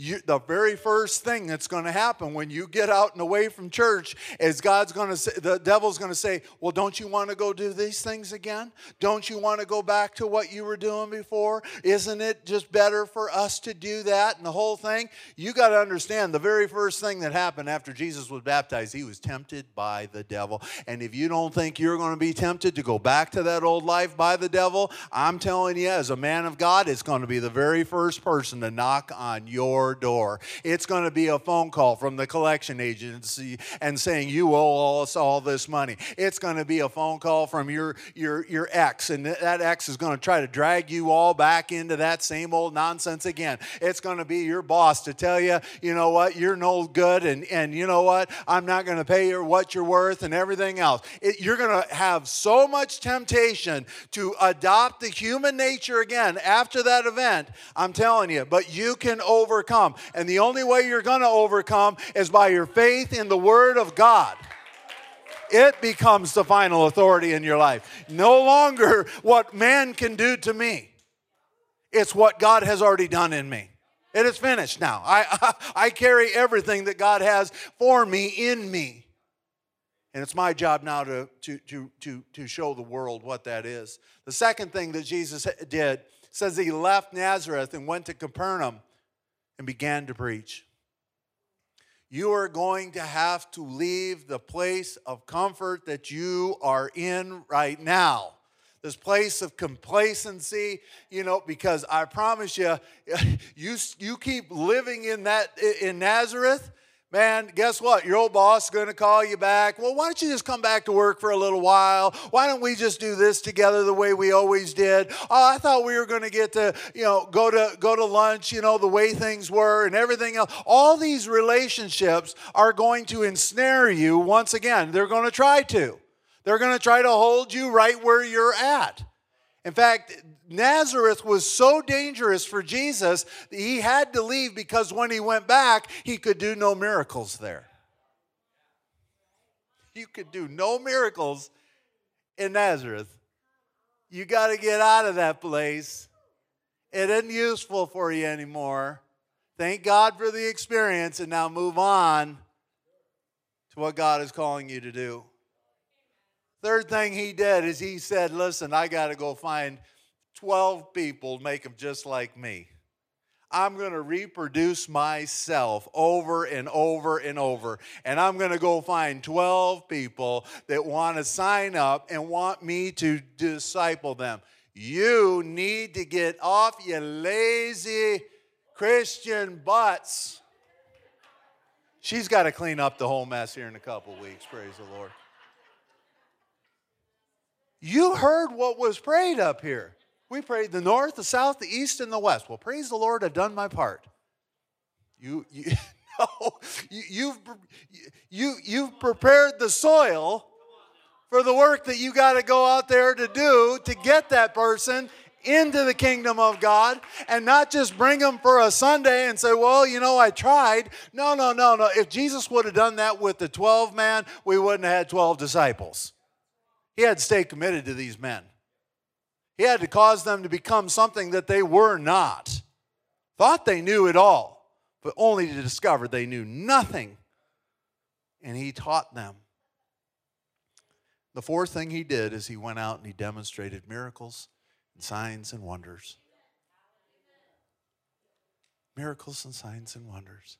you, 0.00 0.18
the 0.24 0.38
very 0.38 0.76
first 0.76 1.24
thing 1.24 1.46
that's 1.46 1.68
going 1.68 1.84
to 1.84 1.92
happen 1.92 2.32
when 2.32 2.48
you 2.48 2.66
get 2.66 2.88
out 2.88 3.12
and 3.12 3.20
away 3.20 3.48
from 3.48 3.68
church 3.68 4.16
is 4.40 4.62
God's 4.62 4.92
going 4.92 5.10
to 5.10 5.16
say, 5.16 5.32
the 5.36 5.58
devil's 5.58 5.98
going 5.98 6.10
to 6.10 6.16
say, 6.16 6.40
Well, 6.58 6.72
don't 6.72 6.98
you 6.98 7.06
want 7.06 7.28
to 7.28 7.36
go 7.36 7.52
do 7.52 7.74
these 7.74 8.00
things 8.00 8.32
again? 8.32 8.72
Don't 8.98 9.28
you 9.28 9.38
want 9.38 9.60
to 9.60 9.66
go 9.66 9.82
back 9.82 10.14
to 10.14 10.26
what 10.26 10.52
you 10.52 10.64
were 10.64 10.78
doing 10.78 11.10
before? 11.10 11.62
Isn't 11.84 12.22
it 12.22 12.46
just 12.46 12.72
better 12.72 13.04
for 13.04 13.30
us 13.30 13.60
to 13.60 13.74
do 13.74 14.02
that? 14.04 14.38
And 14.38 14.46
the 14.46 14.52
whole 14.52 14.78
thing, 14.78 15.10
you 15.36 15.52
got 15.52 15.68
to 15.68 15.78
understand 15.78 16.32
the 16.32 16.38
very 16.38 16.66
first 16.66 17.00
thing 17.00 17.20
that 17.20 17.32
happened 17.32 17.68
after 17.68 17.92
Jesus 17.92 18.30
was 18.30 18.42
baptized, 18.42 18.94
he 18.94 19.04
was 19.04 19.18
tempted 19.18 19.66
by 19.74 20.08
the 20.12 20.22
devil. 20.22 20.62
And 20.86 21.02
if 21.02 21.14
you 21.14 21.28
don't 21.28 21.52
think 21.52 21.78
you're 21.78 21.98
going 21.98 22.14
to 22.14 22.20
be 22.20 22.32
tempted 22.32 22.74
to 22.76 22.82
go 22.82 22.98
back 22.98 23.30
to 23.32 23.42
that 23.42 23.62
old 23.62 23.84
life 23.84 24.16
by 24.16 24.36
the 24.36 24.48
devil, 24.48 24.90
I'm 25.12 25.38
telling 25.38 25.76
you, 25.76 25.90
as 25.90 26.08
a 26.08 26.16
man 26.16 26.46
of 26.46 26.56
God, 26.56 26.88
it's 26.88 27.02
going 27.02 27.20
to 27.20 27.26
be 27.26 27.38
the 27.38 27.50
very 27.50 27.84
first 27.84 28.24
person 28.24 28.62
to 28.62 28.70
knock 28.70 29.12
on 29.14 29.46
your 29.46 29.89
your 29.90 29.94
door. 29.96 30.40
It's 30.62 30.86
going 30.86 31.02
to 31.02 31.10
be 31.10 31.28
a 31.28 31.38
phone 31.38 31.70
call 31.70 31.96
from 31.96 32.16
the 32.16 32.26
collection 32.26 32.80
agency 32.80 33.58
and 33.80 33.98
saying 33.98 34.28
you 34.28 34.54
owe 34.54 35.02
us 35.02 35.16
all 35.16 35.40
this 35.40 35.68
money. 35.68 35.96
It's 36.16 36.38
going 36.38 36.56
to 36.56 36.64
be 36.64 36.78
a 36.80 36.88
phone 36.88 37.18
call 37.18 37.48
from 37.48 37.70
your 37.70 37.96
your 38.14 38.46
your 38.46 38.68
ex, 38.70 39.10
and 39.10 39.26
that 39.26 39.60
ex 39.60 39.88
is 39.88 39.96
going 39.96 40.12
to 40.12 40.20
try 40.20 40.40
to 40.40 40.46
drag 40.46 40.90
you 40.90 41.10
all 41.10 41.34
back 41.34 41.72
into 41.72 41.96
that 41.96 42.22
same 42.22 42.54
old 42.54 42.72
nonsense 42.72 43.26
again. 43.26 43.58
It's 43.82 44.00
going 44.00 44.18
to 44.18 44.24
be 44.24 44.38
your 44.38 44.62
boss 44.62 45.02
to 45.04 45.14
tell 45.14 45.40
you, 45.40 45.58
you 45.82 45.94
know 45.94 46.10
what, 46.10 46.36
you're 46.36 46.56
no 46.56 46.84
good, 46.84 47.24
and 47.24 47.44
and 47.46 47.74
you 47.74 47.88
know 47.88 48.02
what, 48.02 48.30
I'm 48.46 48.66
not 48.66 48.84
going 48.84 48.98
to 48.98 49.04
pay 49.04 49.28
you 49.28 49.42
what 49.42 49.74
you're 49.74 49.82
worth, 49.82 50.22
and 50.22 50.32
everything 50.32 50.78
else. 50.78 51.02
It, 51.20 51.40
you're 51.40 51.56
going 51.56 51.82
to 51.82 51.94
have 51.94 52.28
so 52.28 52.68
much 52.68 53.00
temptation 53.00 53.86
to 54.12 54.34
adopt 54.40 55.00
the 55.00 55.08
human 55.08 55.56
nature 55.56 56.00
again 56.00 56.38
after 56.38 56.82
that 56.84 57.06
event. 57.06 57.48
I'm 57.74 57.92
telling 57.92 58.30
you, 58.30 58.44
but 58.44 58.72
you 58.72 58.94
can 58.94 59.20
overcome 59.20 59.79
overcome. 59.80 59.94
And 60.14 60.28
the 60.28 60.40
only 60.40 60.64
way 60.64 60.86
you're 60.86 61.02
going 61.02 61.20
to 61.20 61.28
overcome 61.28 61.96
is 62.14 62.30
by 62.30 62.48
your 62.48 62.66
faith 62.66 63.12
in 63.12 63.28
the 63.28 63.38
Word 63.38 63.78
of 63.78 63.94
God 63.94 64.36
it 65.52 65.80
becomes 65.80 66.32
the 66.32 66.44
final 66.44 66.86
authority 66.86 67.32
in 67.32 67.42
your 67.42 67.58
life. 67.58 68.04
No 68.08 68.44
longer 68.44 69.06
what 69.22 69.52
man 69.52 69.94
can 69.94 70.14
do 70.14 70.36
to 70.36 70.54
me, 70.54 70.90
it's 71.90 72.14
what 72.14 72.38
God 72.38 72.62
has 72.62 72.80
already 72.80 73.08
done 73.08 73.32
in 73.32 73.50
me. 73.50 73.68
It 74.14 74.26
is 74.26 74.36
finished 74.36 74.80
now. 74.80 75.02
I, 75.04 75.26
I, 75.28 75.52
I, 75.86 75.90
carry 75.90 76.30
everything 76.32 76.84
that 76.84 76.98
God 76.98 77.20
has 77.20 77.50
for 77.80 78.06
me 78.06 78.28
in 78.28 78.70
me. 78.70 79.06
And 80.14 80.22
it's 80.22 80.36
my 80.36 80.52
job 80.52 80.84
now 80.84 81.02
to, 81.02 81.28
to, 81.42 81.58
to, 81.58 81.90
to, 82.00 82.24
to 82.32 82.46
show 82.46 82.74
the 82.74 82.82
world 82.82 83.24
what 83.24 83.42
that 83.44 83.66
is. 83.66 83.98
The 84.26 84.32
second 84.32 84.72
thing 84.72 84.92
that 84.92 85.04
Jesus 85.04 85.48
did 85.68 86.00
says 86.30 86.56
he 86.56 86.70
left 86.70 87.12
Nazareth 87.12 87.74
and 87.74 87.88
went 87.88 88.06
to 88.06 88.14
Capernaum 88.14 88.80
and 89.60 89.66
began 89.66 90.06
to 90.06 90.14
preach. 90.14 90.64
You 92.08 92.32
are 92.32 92.48
going 92.48 92.92
to 92.92 93.02
have 93.02 93.50
to 93.50 93.62
leave 93.62 94.26
the 94.26 94.38
place 94.38 94.96
of 95.04 95.26
comfort 95.26 95.84
that 95.84 96.10
you 96.10 96.56
are 96.62 96.90
in 96.94 97.44
right 97.46 97.78
now. 97.78 98.36
This 98.80 98.96
place 98.96 99.42
of 99.42 99.58
complacency, 99.58 100.80
you 101.10 101.24
know, 101.24 101.42
because 101.46 101.84
I 101.90 102.06
promise 102.06 102.56
you, 102.56 102.78
you, 103.54 103.76
you 103.98 104.16
keep 104.16 104.50
living 104.50 105.04
in 105.04 105.24
that 105.24 105.50
in 105.82 105.98
Nazareth, 105.98 106.72
Man, 107.12 107.50
guess 107.56 107.80
what? 107.82 108.04
Your 108.04 108.18
old 108.18 108.32
boss 108.32 108.66
is 108.66 108.70
going 108.70 108.86
to 108.86 108.94
call 108.94 109.24
you 109.24 109.36
back. 109.36 109.80
Well, 109.80 109.96
why 109.96 110.04
don't 110.04 110.22
you 110.22 110.28
just 110.28 110.44
come 110.44 110.62
back 110.62 110.84
to 110.84 110.92
work 110.92 111.18
for 111.18 111.30
a 111.30 111.36
little 111.36 111.60
while? 111.60 112.12
Why 112.30 112.46
don't 112.46 112.60
we 112.60 112.76
just 112.76 113.00
do 113.00 113.16
this 113.16 113.40
together 113.40 113.82
the 113.82 113.92
way 113.92 114.14
we 114.14 114.30
always 114.30 114.72
did? 114.74 115.08
Oh, 115.28 115.52
I 115.52 115.58
thought 115.58 115.84
we 115.84 115.96
were 115.96 116.06
going 116.06 116.22
to 116.22 116.30
get 116.30 116.52
to, 116.52 116.72
you 116.94 117.02
know, 117.02 117.28
go 117.28 117.50
to 117.50 117.76
go 117.80 117.96
to 117.96 118.04
lunch, 118.04 118.52
you 118.52 118.60
know, 118.60 118.78
the 118.78 118.86
way 118.86 119.12
things 119.12 119.50
were 119.50 119.86
and 119.86 119.96
everything 119.96 120.36
else. 120.36 120.52
All 120.64 120.96
these 120.96 121.28
relationships 121.28 122.36
are 122.54 122.72
going 122.72 123.06
to 123.06 123.24
ensnare 123.24 123.90
you 123.90 124.16
once 124.16 124.54
again. 124.54 124.92
They're 124.92 125.08
going 125.08 125.24
to 125.24 125.32
try 125.32 125.62
to. 125.62 125.98
They're 126.44 126.58
going 126.58 126.78
to 126.78 126.82
try 126.82 127.02
to 127.02 127.08
hold 127.08 127.52
you 127.52 127.70
right 127.70 128.00
where 128.04 128.24
you're 128.24 128.54
at. 128.54 129.02
In 129.64 129.72
fact, 129.72 130.22
Nazareth 130.50 131.24
was 131.24 131.48
so 131.48 131.80
dangerous 131.80 132.44
for 132.44 132.60
Jesus 132.60 133.24
that 133.50 133.58
he 133.58 133.80
had 133.80 134.12
to 134.14 134.22
leave 134.22 134.52
because 134.52 134.92
when 134.92 135.08
he 135.08 135.20
went 135.20 135.46
back, 135.46 135.86
he 136.02 136.18
could 136.18 136.38
do 136.38 136.56
no 136.56 136.74
miracles 136.74 137.38
there. 137.38 137.68
You 139.94 140.08
could 140.08 140.32
do 140.32 140.48
no 140.48 140.80
miracles 140.80 141.50
in 142.36 142.52
Nazareth. 142.52 143.16
You 144.10 144.24
got 144.24 144.48
to 144.48 144.56
get 144.56 144.80
out 144.80 145.06
of 145.06 145.14
that 145.14 145.40
place 145.40 146.08
It 146.92 147.08
isn't 147.08 147.30
useful 147.30 147.86
for 147.86 148.10
you 148.10 148.26
anymore. 148.26 149.00
Thank 149.56 149.84
God 149.84 150.18
for 150.18 150.32
the 150.32 150.48
experience 150.48 151.20
and 151.20 151.30
now 151.30 151.48
move 151.48 151.78
on 151.78 152.38
to 153.74 153.80
what 153.80 153.94
God 153.94 154.20
is 154.22 154.32
calling 154.32 154.68
you 154.68 154.80
to 154.80 154.90
do. 154.90 155.22
Third 156.60 156.88
thing 156.88 157.12
he 157.12 157.32
did 157.32 157.64
is 157.64 157.78
he 157.78 157.98
said, 157.98 158.32
Listen, 158.32 158.72
I 158.72 158.88
got 158.88 159.08
to 159.08 159.14
go 159.14 159.36
find 159.36 159.78
12 160.36 160.92
people, 160.92 161.38
make 161.40 161.62
them 161.62 161.74
just 161.76 162.06
like 162.06 162.36
me. 162.36 162.68
I'm 163.52 163.76
going 163.76 163.92
to 163.92 164.00
reproduce 164.00 164.88
myself 164.88 165.88
over 165.92 166.44
and 166.44 166.68
over 166.68 167.18
and 167.18 167.38
over. 167.38 167.80
And 168.04 168.20
I'm 168.20 168.38
going 168.38 168.52
to 168.52 168.58
go 168.58 168.80
find 168.80 169.22
12 169.22 169.88
people 169.88 170.46
that 170.68 170.84
want 170.84 171.16
to 171.16 171.24
sign 171.24 171.74
up 171.74 172.10
and 172.10 172.28
want 172.28 172.62
me 172.62 172.92
to 172.92 173.20
disciple 173.36 174.14
them. 174.14 174.40
You 174.72 175.42
need 175.44 175.94
to 175.94 176.04
get 176.04 176.38
off 176.40 176.76
your 176.86 177.00
lazy 177.00 178.22
Christian 178.76 179.60
butts. 179.64 180.40
She's 182.00 182.28
got 182.28 182.44
to 182.44 182.52
clean 182.52 182.78
up 182.78 182.98
the 182.98 183.08
whole 183.08 183.26
mess 183.26 183.54
here 183.54 183.66
in 183.66 183.74
a 183.74 183.80
couple 183.80 184.14
weeks. 184.16 184.46
Praise 184.48 184.72
the 184.78 184.96
Lord. 184.96 185.10
You 187.80 188.14
heard 188.14 188.52
what 188.52 188.78
was 188.78 188.98
prayed 188.98 189.40
up 189.40 189.60
here. 189.60 189.96
We 190.30 190.40
prayed 190.40 190.70
the 190.70 190.80
north, 190.80 191.16
the 191.16 191.24
south, 191.24 191.58
the 191.58 191.66
east, 191.66 192.00
and 192.00 192.12
the 192.12 192.18
west. 192.18 192.48
Well, 192.48 192.56
praise 192.56 192.88
the 192.88 192.96
Lord, 192.96 193.24
I've 193.24 193.32
done 193.32 193.54
my 193.54 193.66
part. 193.66 194.06
You, 195.18 195.44
you, 195.50 195.72
no, 196.18 196.52
you, 196.88 197.02
you've, 197.10 197.38
you, 198.30 198.54
you've 198.64 199.00
prepared 199.00 199.54
the 199.58 199.68
soil 199.68 200.46
for 201.28 201.42
the 201.42 201.54
work 201.54 201.84
that 201.84 201.98
you 201.98 202.14
got 202.14 202.34
to 202.34 202.42
go 202.42 202.64
out 202.64 202.88
there 202.88 203.12
to 203.12 203.26
do 203.26 203.78
to 203.84 203.94
get 203.96 204.28
that 204.30 204.54
person 204.54 205.10
into 205.42 205.84
the 205.84 205.94
kingdom 205.94 206.38
of 206.38 206.60
God 206.60 207.00
and 207.28 207.44
not 207.44 207.70
just 207.70 207.96
bring 207.96 208.20
them 208.20 208.38
for 208.38 208.60
a 208.60 208.70
Sunday 208.70 209.28
and 209.28 209.38
say, 209.38 209.52
well, 209.52 209.86
you 209.86 209.98
know, 209.98 210.18
I 210.18 210.30
tried. 210.30 210.90
No, 211.12 211.34
no, 211.34 211.52
no, 211.52 211.74
no. 211.74 211.88
If 211.96 212.08
Jesus 212.08 212.50
would 212.50 212.66
have 212.66 212.74
done 212.74 212.96
that 212.96 213.20
with 213.20 213.38
the 213.38 213.48
12 213.48 213.94
man, 213.94 214.26
we 214.44 214.58
wouldn't 214.58 214.84
have 214.84 214.92
had 214.92 215.08
12 215.08 215.38
disciples. 215.38 216.12
He 216.94 217.02
had 217.02 217.18
to 217.18 217.24
stay 217.24 217.44
committed 217.44 217.86
to 217.86 217.94
these 217.94 218.18
men. 218.18 218.42
He 219.60 219.66
had 219.66 219.82
to 219.82 219.86
cause 219.86 220.24
them 220.24 220.42
to 220.42 220.48
become 220.48 220.88
something 220.88 221.32
that 221.32 221.46
they 221.46 221.62
were 221.62 221.98
not. 221.98 222.62
Thought 223.36 223.66
they 223.66 223.82
knew 223.82 224.06
it 224.06 224.16
all, 224.16 224.66
but 225.02 225.12
only 225.18 225.48
to 225.48 225.62
discover 225.62 226.08
they 226.08 226.24
knew 226.24 226.46
nothing. 226.46 227.18
And 228.40 228.56
he 228.56 228.72
taught 228.72 229.14
them. 229.14 229.34
The 231.34 231.42
fourth 231.42 231.68
thing 231.68 231.90
he 231.90 232.04
did 232.04 232.32
is 232.32 232.46
he 232.46 232.56
went 232.56 232.78
out 232.78 232.96
and 232.96 233.06
he 233.06 233.12
demonstrated 233.12 233.86
miracles 233.86 234.48
and 234.94 235.04
signs 235.04 235.52
and 235.52 235.62
wonders. 235.62 236.16
Miracles 238.96 239.44
and 239.44 239.54
signs 239.54 239.94
and 239.94 240.06
wonders. 240.06 240.56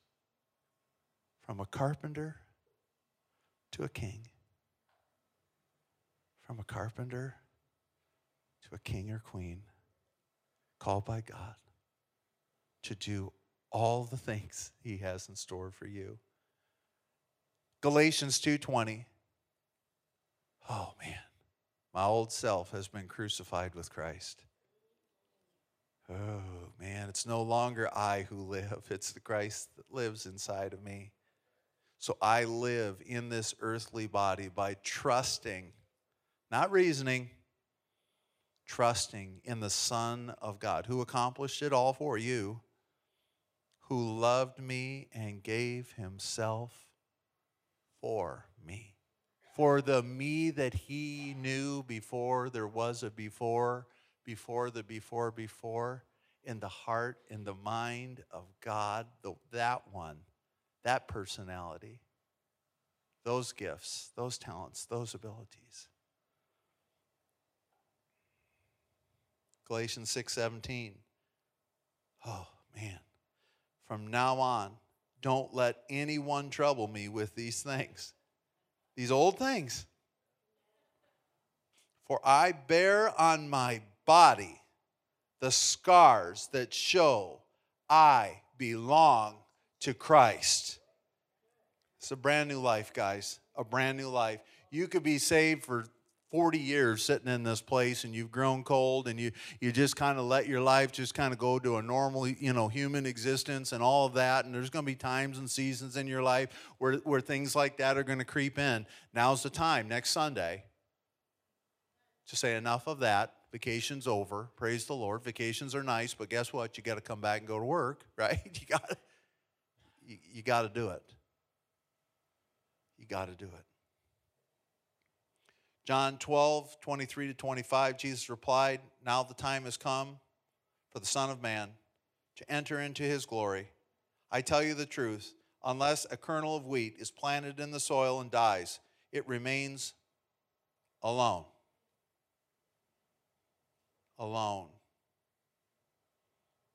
From 1.43 1.59
a 1.59 1.65
carpenter 1.65 2.35
to 3.71 3.81
a 3.83 3.89
king. 3.89 4.27
From 6.45 6.59
a 6.59 6.63
carpenter 6.63 7.37
a 8.71 8.79
king 8.79 9.11
or 9.11 9.19
queen 9.19 9.63
called 10.79 11.05
by 11.05 11.21
God 11.21 11.55
to 12.83 12.95
do 12.95 13.31
all 13.71 14.03
the 14.03 14.17
things 14.17 14.71
he 14.83 14.97
has 14.97 15.29
in 15.29 15.35
store 15.35 15.71
for 15.71 15.87
you. 15.87 16.19
Galatians 17.81 18.39
2:20 18.39 19.05
Oh 20.69 20.93
man. 21.03 21.19
My 21.93 22.05
old 22.05 22.31
self 22.31 22.71
has 22.71 22.87
been 22.87 23.07
crucified 23.07 23.75
with 23.75 23.91
Christ. 23.91 24.43
Oh 26.09 26.71
man, 26.79 27.09
it's 27.09 27.25
no 27.25 27.41
longer 27.41 27.89
I 27.95 28.23
who 28.23 28.37
live, 28.37 28.85
it's 28.89 29.11
the 29.11 29.19
Christ 29.19 29.69
that 29.77 29.93
lives 29.93 30.25
inside 30.25 30.73
of 30.73 30.83
me. 30.83 31.11
So 31.97 32.17
I 32.21 32.45
live 32.45 33.01
in 33.05 33.29
this 33.29 33.53
earthly 33.59 34.07
body 34.07 34.49
by 34.49 34.75
trusting, 34.83 35.73
not 36.49 36.71
reasoning, 36.71 37.29
trusting 38.71 39.41
in 39.43 39.59
the 39.59 39.69
Son 39.69 40.33
of 40.41 40.57
God 40.57 40.85
who 40.85 41.01
accomplished 41.01 41.61
it 41.61 41.73
all 41.73 41.91
for 41.91 42.17
you, 42.17 42.61
who 43.89 44.17
loved 44.17 44.59
me 44.59 45.09
and 45.13 45.43
gave 45.43 45.91
himself 45.97 46.87
for 47.99 48.45
me. 48.65 48.95
For 49.57 49.81
the 49.81 50.01
me 50.01 50.51
that 50.51 50.73
he 50.73 51.35
knew 51.37 51.83
before 51.83 52.49
there 52.49 52.65
was 52.65 53.03
a 53.03 53.11
before, 53.11 53.87
before 54.23 54.71
the 54.71 54.83
before, 54.83 55.31
before, 55.31 56.05
in 56.45 56.61
the 56.61 56.69
heart, 56.69 57.17
in 57.29 57.43
the 57.43 57.53
mind 57.53 58.23
of 58.31 58.45
God, 58.61 59.05
the, 59.21 59.33
that 59.51 59.81
one, 59.91 60.19
that 60.85 61.09
personality, 61.09 61.99
those 63.25 63.51
gifts, 63.51 64.11
those 64.15 64.37
talents, 64.37 64.85
those 64.85 65.13
abilities. 65.13 65.89
Galatians 69.71 70.09
6:17. 70.09 70.95
Oh, 72.25 72.45
man. 72.75 72.99
From 73.87 74.07
now 74.07 74.37
on, 74.37 74.75
don't 75.21 75.53
let 75.53 75.85
anyone 75.89 76.49
trouble 76.49 76.89
me 76.89 77.07
with 77.07 77.35
these 77.35 77.63
things. 77.63 78.13
These 78.97 79.11
old 79.11 79.39
things. 79.39 79.85
For 82.03 82.19
I 82.21 82.51
bear 82.51 83.17
on 83.17 83.49
my 83.49 83.81
body 84.05 84.61
the 85.39 85.51
scars 85.51 86.49
that 86.51 86.73
show 86.73 87.41
I 87.89 88.41
belong 88.57 89.37
to 89.79 89.93
Christ. 89.93 90.79
It's 91.97 92.11
a 92.11 92.17
brand 92.17 92.49
new 92.49 92.59
life, 92.59 92.91
guys. 92.91 93.39
A 93.55 93.63
brand 93.63 93.97
new 93.97 94.09
life. 94.09 94.41
You 94.69 94.89
could 94.89 95.03
be 95.03 95.17
saved 95.17 95.63
for 95.63 95.85
40 96.31 96.57
years 96.57 97.03
sitting 97.03 97.27
in 97.27 97.43
this 97.43 97.61
place 97.61 98.05
and 98.05 98.15
you've 98.15 98.31
grown 98.31 98.63
cold 98.63 99.09
and 99.09 99.19
you, 99.19 99.31
you 99.59 99.73
just 99.73 99.97
kind 99.97 100.17
of 100.17 100.25
let 100.25 100.47
your 100.47 100.61
life 100.61 100.93
just 100.93 101.13
kind 101.13 101.33
of 101.33 101.37
go 101.37 101.59
to 101.59 101.75
a 101.75 101.81
normal 101.81 102.25
you 102.25 102.53
know 102.53 102.69
human 102.69 103.05
existence 103.05 103.73
and 103.73 103.83
all 103.83 104.05
of 104.05 104.13
that 104.13 104.45
and 104.45 104.55
there's 104.55 104.69
going 104.69 104.85
to 104.85 104.89
be 104.89 104.95
times 104.95 105.37
and 105.37 105.49
seasons 105.49 105.97
in 105.97 106.07
your 106.07 106.23
life 106.23 106.49
where, 106.77 106.93
where 107.03 107.19
things 107.19 107.53
like 107.53 107.77
that 107.77 107.97
are 107.97 108.03
going 108.03 108.19
to 108.19 108.25
creep 108.25 108.57
in. 108.57 108.85
Now's 109.13 109.43
the 109.43 109.49
time 109.49 109.89
next 109.89 110.11
sunday 110.11 110.63
to 112.27 112.35
say 112.37 112.55
enough 112.55 112.87
of 112.87 113.01
that 113.01 113.33
vacation's 113.51 114.07
over 114.07 114.49
praise 114.55 114.85
the 114.85 114.95
lord. 114.95 115.23
Vacations 115.25 115.75
are 115.75 115.83
nice 115.83 116.13
but 116.13 116.29
guess 116.29 116.53
what? 116.53 116.77
You 116.77 116.83
got 116.83 116.95
to 116.95 117.01
come 117.01 117.19
back 117.19 117.39
and 117.39 117.47
go 117.47 117.59
to 117.59 117.65
work 117.65 118.05
right? 118.17 118.39
You 118.45 118.67
got 118.67 118.97
you, 120.01 120.17
you 120.31 120.43
got 120.43 120.61
to 120.61 120.69
do 120.69 120.89
it. 120.91 121.03
You 122.97 123.05
got 123.05 123.25
to 123.25 123.33
do 123.33 123.47
it 123.47 123.70
John 125.85 126.17
12, 126.17 126.79
23 126.79 127.27
to 127.27 127.33
25, 127.33 127.97
Jesus 127.97 128.29
replied, 128.29 128.81
Now 129.03 129.23
the 129.23 129.33
time 129.33 129.63
has 129.63 129.77
come 129.77 130.19
for 130.91 130.99
the 130.99 131.07
Son 131.07 131.29
of 131.29 131.41
Man 131.41 131.69
to 132.37 132.51
enter 132.51 132.79
into 132.79 133.03
his 133.03 133.25
glory. 133.25 133.69
I 134.31 134.41
tell 134.41 134.61
you 134.61 134.75
the 134.75 134.85
truth, 134.85 135.33
unless 135.63 136.05
a 136.11 136.17
kernel 136.17 136.55
of 136.55 136.67
wheat 136.67 136.95
is 136.99 137.09
planted 137.09 137.59
in 137.59 137.71
the 137.71 137.79
soil 137.79 138.21
and 138.21 138.29
dies, 138.29 138.79
it 139.11 139.27
remains 139.27 139.93
alone. 141.01 141.45
Alone. 144.19 144.69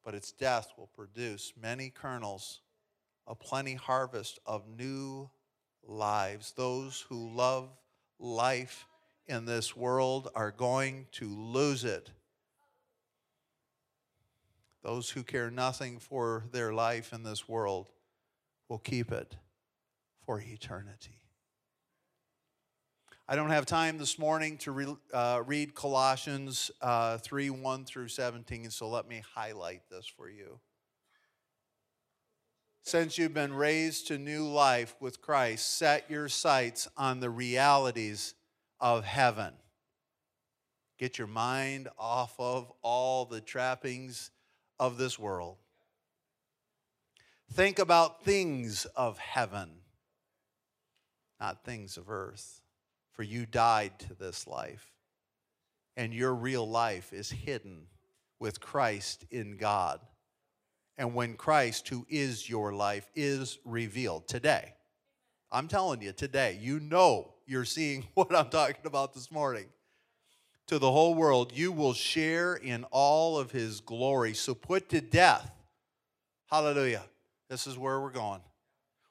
But 0.04 0.14
its 0.14 0.32
death 0.32 0.72
will 0.76 0.88
produce 0.88 1.52
many 1.60 1.90
kernels, 1.90 2.60
a 3.26 3.36
plenty 3.36 3.74
harvest 3.74 4.40
of 4.44 4.64
new 4.68 5.30
lives. 5.84 6.52
Those 6.56 7.04
who 7.08 7.30
love 7.30 7.70
life 8.18 8.86
in 9.28 9.44
this 9.44 9.76
world 9.76 10.28
are 10.34 10.50
going 10.50 11.06
to 11.12 11.28
lose 11.28 11.84
it. 11.84 12.10
Those 14.82 15.10
who 15.10 15.22
care 15.22 15.50
nothing 15.50 15.98
for 15.98 16.44
their 16.52 16.72
life 16.72 17.12
in 17.12 17.24
this 17.24 17.48
world 17.48 17.90
will 18.68 18.78
keep 18.78 19.10
it 19.10 19.36
for 20.24 20.40
eternity. 20.40 21.20
I 23.28 23.34
don't 23.34 23.50
have 23.50 23.66
time 23.66 23.98
this 23.98 24.20
morning 24.20 24.56
to 24.58 24.70
re, 24.70 24.96
uh, 25.12 25.42
read 25.44 25.74
Colossians 25.74 26.70
uh, 26.80 27.18
3 27.18 27.50
1 27.50 27.84
through 27.84 28.06
17, 28.06 28.70
so 28.70 28.88
let 28.88 29.08
me 29.08 29.22
highlight 29.34 29.82
this 29.90 30.06
for 30.06 30.30
you. 30.30 30.60
Since 32.84 33.18
you've 33.18 33.34
been 33.34 33.52
raised 33.52 34.06
to 34.06 34.18
new 34.18 34.46
life 34.46 34.94
with 35.00 35.20
Christ, 35.20 35.76
set 35.76 36.08
your 36.08 36.28
sights 36.28 36.86
on 36.96 37.18
the 37.18 37.30
realities 37.30 38.34
of 38.80 39.04
heaven. 39.04 39.52
Get 40.98 41.18
your 41.18 41.26
mind 41.26 41.88
off 41.98 42.34
of 42.38 42.72
all 42.82 43.26
the 43.26 43.40
trappings 43.40 44.30
of 44.78 44.96
this 44.98 45.18
world. 45.18 45.56
Think 47.52 47.78
about 47.78 48.24
things 48.24 48.86
of 48.96 49.18
heaven, 49.18 49.70
not 51.38 51.64
things 51.64 51.96
of 51.96 52.10
earth. 52.10 52.60
For 53.12 53.22
you 53.22 53.46
died 53.46 53.98
to 54.00 54.14
this 54.14 54.46
life, 54.46 54.92
and 55.96 56.12
your 56.12 56.34
real 56.34 56.68
life 56.68 57.14
is 57.14 57.30
hidden 57.30 57.86
with 58.38 58.60
Christ 58.60 59.24
in 59.30 59.56
God. 59.56 60.00
And 60.98 61.14
when 61.14 61.34
Christ, 61.34 61.88
who 61.88 62.06
is 62.10 62.48
your 62.48 62.74
life, 62.74 63.08
is 63.14 63.58
revealed 63.64 64.28
today. 64.28 64.74
I'm 65.50 65.68
telling 65.68 66.02
you, 66.02 66.12
today, 66.12 66.58
you 66.60 66.78
know 66.78 67.36
you're 67.46 67.64
seeing 67.64 68.06
what 68.14 68.35
I'm 68.35 68.48
talking 68.48 68.85
about 68.85 69.14
this 69.14 69.30
morning. 69.30 69.66
To 70.68 70.80
the 70.80 70.90
whole 70.90 71.14
world, 71.14 71.52
you 71.54 71.70
will 71.70 71.92
share 71.92 72.54
in 72.54 72.85
all 72.90 73.38
of 73.38 73.52
his 73.52 73.80
glory. 73.80 74.35
So 74.35 74.52
put 74.52 74.88
to 74.88 75.00
death. 75.00 75.52
Hallelujah. 76.50 77.04
This 77.48 77.68
is 77.68 77.78
where 77.78 78.00
we're 78.00 78.11
going. 78.11 78.40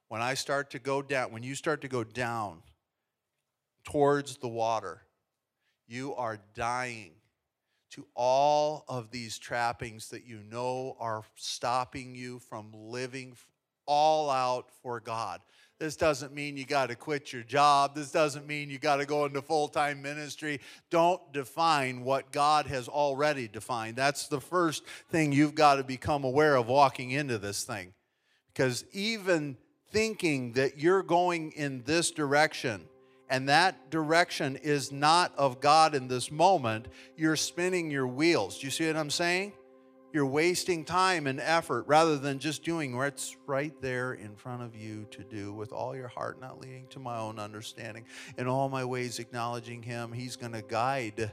When 0.09 0.21
I 0.21 0.33
start 0.33 0.71
to 0.71 0.79
go 0.79 1.01
down, 1.01 1.31
when 1.31 1.43
you 1.43 1.55
start 1.55 1.81
to 1.81 1.87
go 1.87 2.03
down 2.03 2.61
towards 3.85 4.37
the 4.37 4.49
water, 4.49 5.01
you 5.87 6.13
are 6.15 6.39
dying 6.55 7.11
to 7.91 8.05
all 8.13 8.83
of 8.89 9.09
these 9.11 9.37
trappings 9.37 10.09
that 10.09 10.25
you 10.25 10.39
know 10.51 10.97
are 10.99 11.23
stopping 11.35 12.13
you 12.13 12.39
from 12.39 12.71
living 12.73 13.35
all 13.85 14.29
out 14.29 14.69
for 14.81 14.99
God. 14.99 15.39
This 15.85 15.95
doesn't 15.95 16.33
mean 16.33 16.57
you 16.57 16.65
got 16.65 16.89
to 16.89 16.95
quit 16.95 17.31
your 17.31 17.43
job. 17.43 17.93
This 17.93 18.09
doesn't 18.09 18.47
mean 18.47 18.71
you 18.71 18.79
got 18.79 18.95
to 18.95 19.05
go 19.05 19.25
into 19.25 19.39
full 19.43 19.67
time 19.67 20.01
ministry. 20.01 20.59
Don't 20.89 21.21
define 21.31 22.03
what 22.03 22.31
God 22.31 22.65
has 22.65 22.87
already 22.87 23.47
defined. 23.47 23.95
That's 23.95 24.27
the 24.27 24.41
first 24.41 24.83
thing 25.11 25.31
you've 25.31 25.53
got 25.53 25.75
to 25.75 25.83
become 25.83 26.23
aware 26.23 26.55
of 26.55 26.65
walking 26.65 27.11
into 27.11 27.37
this 27.37 27.65
thing. 27.65 27.93
Because 28.51 28.83
even 28.93 29.57
thinking 29.91 30.53
that 30.53 30.79
you're 30.79 31.03
going 31.03 31.51
in 31.51 31.83
this 31.83 32.09
direction, 32.09 32.85
and 33.29 33.47
that 33.47 33.91
direction 33.91 34.55
is 34.55 34.91
not 34.91 35.35
of 35.37 35.61
God 35.61 35.93
in 35.93 36.07
this 36.07 36.31
moment, 36.31 36.87
you're 37.15 37.35
spinning 37.35 37.91
your 37.91 38.07
wheels. 38.07 38.57
Do 38.57 38.65
you 38.65 38.71
see 38.71 38.87
what 38.87 38.95
I'm 38.95 39.11
saying? 39.11 39.53
You're 40.15 40.25
wasting 40.25 40.85
time 40.85 41.27
and 41.27 41.41
effort 41.41 41.83
rather 41.87 42.17
than 42.17 42.39
just 42.39 42.63
doing 42.63 42.95
what's 42.95 43.35
right 43.47 43.73
there 43.81 44.13
in 44.13 44.37
front 44.37 44.61
of 44.61 44.73
you 44.73 45.05
to 45.11 45.25
do 45.25 45.51
with 45.51 45.73
all 45.73 45.93
your 45.93 46.07
heart, 46.07 46.39
not 46.39 46.61
leading 46.61 46.87
to 46.91 46.99
my 46.99 47.17
own 47.17 47.37
understanding. 47.37 48.05
In 48.37 48.47
all 48.47 48.69
my 48.69 48.85
ways, 48.85 49.19
acknowledging 49.19 49.83
Him, 49.83 50.13
He's 50.13 50.37
going 50.37 50.53
to 50.53 50.61
guide 50.61 51.31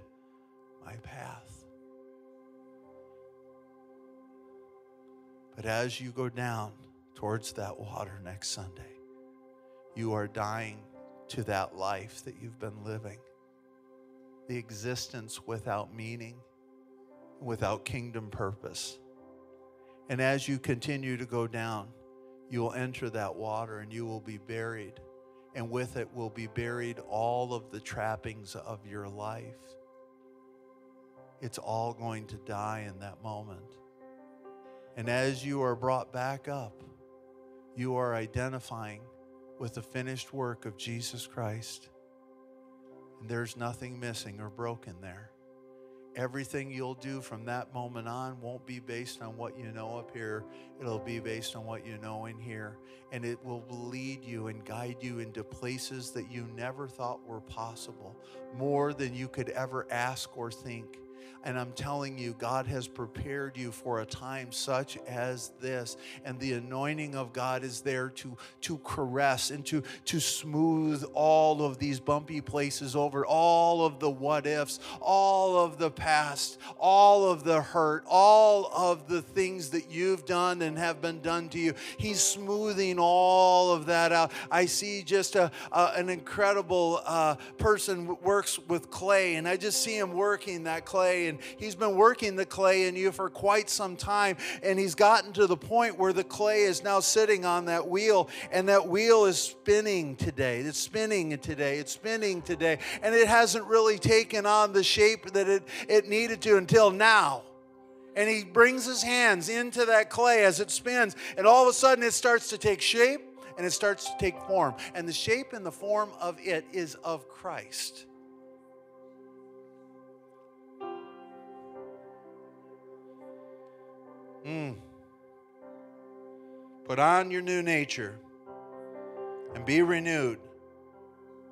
my 0.85 0.95
path. 0.97 1.65
But 5.55 5.65
as 5.65 6.01
you 6.01 6.11
go 6.11 6.29
down 6.29 6.73
towards 7.15 7.53
that 7.53 7.79
water 7.79 8.21
next 8.25 8.49
Sunday, 8.49 8.97
you 9.95 10.13
are 10.13 10.27
dying 10.27 10.81
to 11.29 11.45
that 11.45 11.77
life 11.77 12.25
that 12.25 12.35
you've 12.43 12.59
been 12.59 12.83
living, 12.83 13.21
the 14.49 14.57
existence 14.57 15.41
without 15.47 15.95
meaning 15.95 16.35
without 17.43 17.85
kingdom 17.85 18.31
purpose. 18.31 18.99
And 20.09 20.21
as 20.21 20.47
you 20.47 20.59
continue 20.59 21.17
to 21.17 21.27
go 21.27 21.47
down, 21.47 21.89
you 22.51 22.61
will 22.61 22.73
enter 22.73 23.09
that 23.11 23.35
water 23.35 23.79
and 23.79 23.93
you 23.93 24.05
will 24.05 24.21
be 24.21 24.39
buried. 24.39 25.01
And 25.55 25.71
with 25.71 25.97
it 25.97 26.09
will 26.15 26.31
be 26.31 26.47
buried 26.47 26.99
all 27.09 27.55
of 27.55 27.71
the 27.71 27.81
trappings 27.81 28.55
of 28.55 28.87
your 28.87 29.09
life. 29.09 29.57
It's 31.41 31.59
all 31.59 31.93
going 31.93 32.27
to 32.29 32.37
die 32.37 32.87
in 32.89 33.01
that 33.01 33.23
moment. 33.23 33.77
And 34.97 35.09
as 35.09 35.45
you 35.45 35.63
are 35.63 35.75
brought 35.75 36.13
back 36.13 36.47
up, 36.47 36.85
you 37.75 37.97
are 37.97 38.15
identifying 38.15 39.01
with 39.59 39.75
the 39.75 39.83
finished 39.83 40.33
work 40.33 40.67
of 40.67 40.77
Jesus 40.77 41.27
Christ. 41.27 41.89
And 43.21 43.29
there's 43.29 43.57
nothing 43.57 43.99
missing 43.99 44.41
or 44.41 44.51
broken 44.51 44.95
there. 45.01 45.32
Everything 46.15 46.71
you'll 46.71 46.95
do 46.95 47.23
from 47.23 47.47
that 47.47 47.73
moment 47.73 48.07
on 48.07 48.39
won't 48.41 48.67
be 48.67 48.81
based 48.81 49.23
on 49.23 49.35
what 49.37 49.59
you 49.59 49.73
know 49.73 49.97
up 49.97 50.11
here. 50.15 50.45
It'll 50.79 50.99
be 50.99 51.21
based 51.21 51.57
on 51.57 51.65
what 51.65 51.87
you 51.87 51.97
know 51.99 52.27
in 52.27 52.39
here. 52.39 52.77
And 53.13 53.25
it 53.25 53.43
will 53.43 53.65
lead 53.71 54.23
you 54.23 54.49
and 54.49 54.63
guide 54.65 54.97
you 55.01 55.21
into 55.21 55.43
places 55.43 56.11
that 56.11 56.31
you 56.31 56.47
never 56.55 56.87
thought 56.87 57.27
were 57.27 57.41
possible, 57.41 58.15
more 58.55 58.93
than 58.93 59.15
you 59.15 59.27
could 59.27 59.49
ever 59.51 59.87
ask 59.91 60.37
or 60.37 60.51
think. 60.51 60.99
And 61.45 61.59
I'm 61.59 61.73
telling 61.73 62.19
you, 62.19 62.37
God 62.39 62.67
has 62.69 62.87
prepared 62.87 63.57
you 63.57 63.73
for 63.73 64.01
a 64.01 64.07
time 64.07 64.53
such 64.53 64.97
as 65.09 65.53
this. 65.61 65.97
And 66.25 66.39
the 66.39 66.53
anointing 66.53 67.17
of 67.17 67.33
God 67.33 67.65
is 67.65 67.81
there 67.81 68.11
to, 68.11 68.37
to 68.63 68.79
caress 68.79 69.51
and 69.51 69.67
to, 69.67 69.83
to 70.05 70.21
smooth 70.21 71.05
all 71.15 71.63
of 71.65 71.79
these 71.79 71.99
bumpy 71.99 72.41
places 72.41 72.95
over, 72.95 73.27
all 73.27 73.85
of 73.85 73.99
the 73.99 74.11
what 74.11 74.47
ifs, 74.47 74.79
all 75.01 75.59
of 75.59 75.79
the 75.79 75.91
past, 75.91 76.59
all 76.79 77.29
of 77.29 77.43
the 77.43 77.61
hurt, 77.61 78.05
all 78.07 78.71
of 78.73 79.09
the 79.09 79.21
things 79.21 79.71
that 79.71 79.91
you've 79.91 80.25
done 80.25 80.63
and 80.63 80.79
have 80.79 81.01
been 81.01 81.21
done 81.23 81.49
to 81.51 81.59
you. 81.59 81.75
He's 81.99 82.21
smoothing 82.21 82.99
all 83.01 83.73
of 83.73 83.87
that 83.87 84.13
out. 84.13 84.31
I 84.51 84.67
see 84.67 85.03
just 85.03 85.35
a, 85.35 85.51
a 85.73 85.93
an 85.97 86.09
incredible 86.09 87.01
uh, 87.05 87.37
person 87.59 88.17
works 88.23 88.59
with 88.59 88.91
clay, 88.91 89.37
and 89.37 89.49
I 89.49 89.57
just 89.57 89.83
see 89.83 89.97
him 89.97 90.13
working 90.13 90.65
that 90.65 90.85
clay 90.85 91.12
and 91.13 91.39
he's 91.57 91.75
been 91.75 91.97
working 91.97 92.37
the 92.37 92.47
clay 92.47 92.87
in 92.87 92.97
you 92.97 93.13
for 93.13 93.31
quite 93.31 93.71
some 93.71 93.97
time. 93.97 94.37
And 94.63 94.79
he's 94.79 94.95
gotten 94.95 95.33
to 95.35 95.47
the 95.47 95.57
point 95.57 95.99
where 95.99 96.13
the 96.13 96.25
clay 96.25 96.63
is 96.63 96.83
now 96.83 97.01
sitting 97.01 97.45
on 97.45 97.67
that 97.67 97.89
wheel, 97.89 98.29
and 98.51 98.69
that 98.69 98.89
wheel 98.89 99.25
is 99.25 99.39
spinning 99.39 100.17
today. 100.17 100.61
It's 100.61 100.79
spinning 100.79 101.39
today. 101.39 101.79
It's 101.79 101.93
spinning 101.93 102.43
today. 102.43 102.79
And 103.03 103.15
it 103.15 103.29
hasn't 103.29 103.67
really 103.67 103.99
taken 103.99 104.47
on 104.47 104.73
the 104.73 104.85
shape 104.85 105.33
that 105.33 105.49
it, 105.49 105.63
it 105.89 106.09
needed 106.09 106.41
to 106.43 106.57
until 106.57 106.91
now. 106.91 107.43
And 108.15 108.29
he 108.29 108.45
brings 108.45 108.85
his 108.85 109.03
hands 109.03 109.49
into 109.49 109.87
that 109.87 110.11
clay 110.11 110.45
as 110.45 110.61
it 110.61 110.71
spins, 110.71 111.17
and 111.39 111.47
all 111.47 111.63
of 111.63 111.69
a 111.69 111.73
sudden 111.73 112.05
it 112.05 112.13
starts 112.13 112.51
to 112.51 112.59
take 112.59 112.81
shape 112.83 113.23
and 113.57 113.67
it 113.67 113.71
starts 113.71 114.07
to 114.07 114.17
take 114.19 114.39
form. 114.43 114.75
And 114.95 115.09
the 115.09 115.13
shape 115.13 115.53
and 115.53 115.65
the 115.65 115.73
form 115.73 116.11
of 116.21 116.39
it 116.41 116.65
is 116.73 116.95
of 116.97 117.29
Christ. 117.29 118.07
Mm. 124.47 124.77
Put 126.85 126.99
on 126.99 127.31
your 127.31 127.43
new 127.43 127.63
nature 127.63 128.19
and 129.55 129.65
be 129.65 129.83
renewed 129.83 130.39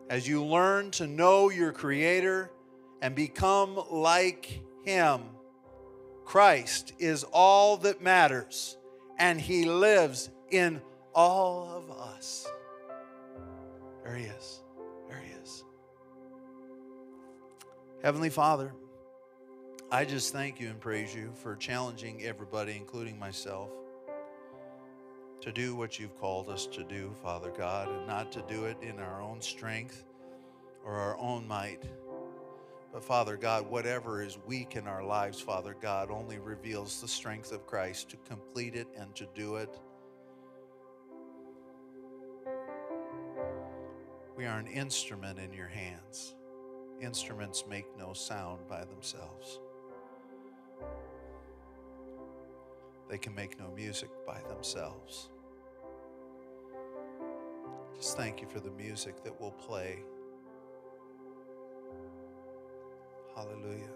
as 0.09 0.27
you 0.27 0.45
learn 0.45 0.91
to 0.91 1.07
know 1.07 1.51
your 1.51 1.73
Creator 1.73 2.51
and 3.01 3.15
become 3.15 3.81
like 3.91 4.61
Him. 4.85 5.23
Christ 6.25 6.93
is 6.99 7.25
all 7.33 7.77
that 7.79 8.03
matters, 8.03 8.77
and 9.19 9.41
He 9.41 9.65
lives 9.65 10.31
in 10.51 10.81
all 11.15 11.69
of 11.71 11.97
us. 11.97 12.47
There 14.05 14.17
He 14.17 14.25
is. 14.25 14.61
There 15.09 15.21
He 15.25 15.33
is. 15.43 15.65
Heavenly 18.03 18.31
Father, 18.31 18.75
I 19.93 20.05
just 20.05 20.33
thank 20.33 20.61
you 20.61 20.69
and 20.69 20.79
praise 20.79 21.13
you 21.13 21.33
for 21.35 21.57
challenging 21.57 22.23
everybody, 22.23 22.77
including 22.77 23.19
myself, 23.19 23.71
to 25.41 25.51
do 25.51 25.75
what 25.75 25.99
you've 25.99 26.17
called 26.17 26.49
us 26.49 26.67
to 26.67 26.85
do, 26.85 27.13
Father 27.25 27.51
God, 27.51 27.89
and 27.89 28.07
not 28.07 28.31
to 28.33 28.45
do 28.49 28.67
it 28.67 28.77
in 28.83 29.01
our 29.01 29.21
own 29.21 29.41
strength 29.41 30.05
or 30.85 30.95
our 30.95 31.19
own 31.19 31.45
might. 31.49 31.83
But 32.93 33.03
Father 33.03 33.37
God, 33.37 33.69
whatever 33.69 34.23
is 34.23 34.39
weak 34.47 34.77
in 34.77 34.87
our 34.87 35.03
lives, 35.03 35.41
Father 35.41 35.75
God, 35.81 36.09
only 36.09 36.39
reveals 36.39 37.01
the 37.01 37.09
strength 37.09 37.51
of 37.51 37.67
Christ 37.67 38.11
to 38.11 38.17
complete 38.29 38.77
it 38.77 38.87
and 38.97 39.13
to 39.17 39.27
do 39.35 39.57
it. 39.57 39.77
We 44.37 44.47
are 44.47 44.59
an 44.59 44.69
instrument 44.69 45.41
in 45.41 45.53
your 45.53 45.67
hands. 45.67 46.37
Instruments 47.01 47.65
make 47.69 47.87
no 47.99 48.13
sound 48.13 48.69
by 48.69 48.85
themselves. 48.85 49.59
They 53.11 53.19
can 53.19 53.35
make 53.35 53.59
no 53.59 53.69
music 53.75 54.09
by 54.25 54.41
themselves. 54.49 55.29
Just 57.97 58.17
thank 58.17 58.41
you 58.41 58.47
for 58.47 58.61
the 58.61 58.71
music 58.71 59.25
that 59.25 59.39
will 59.41 59.51
play. 59.51 59.99
Hallelujah. 63.35 63.91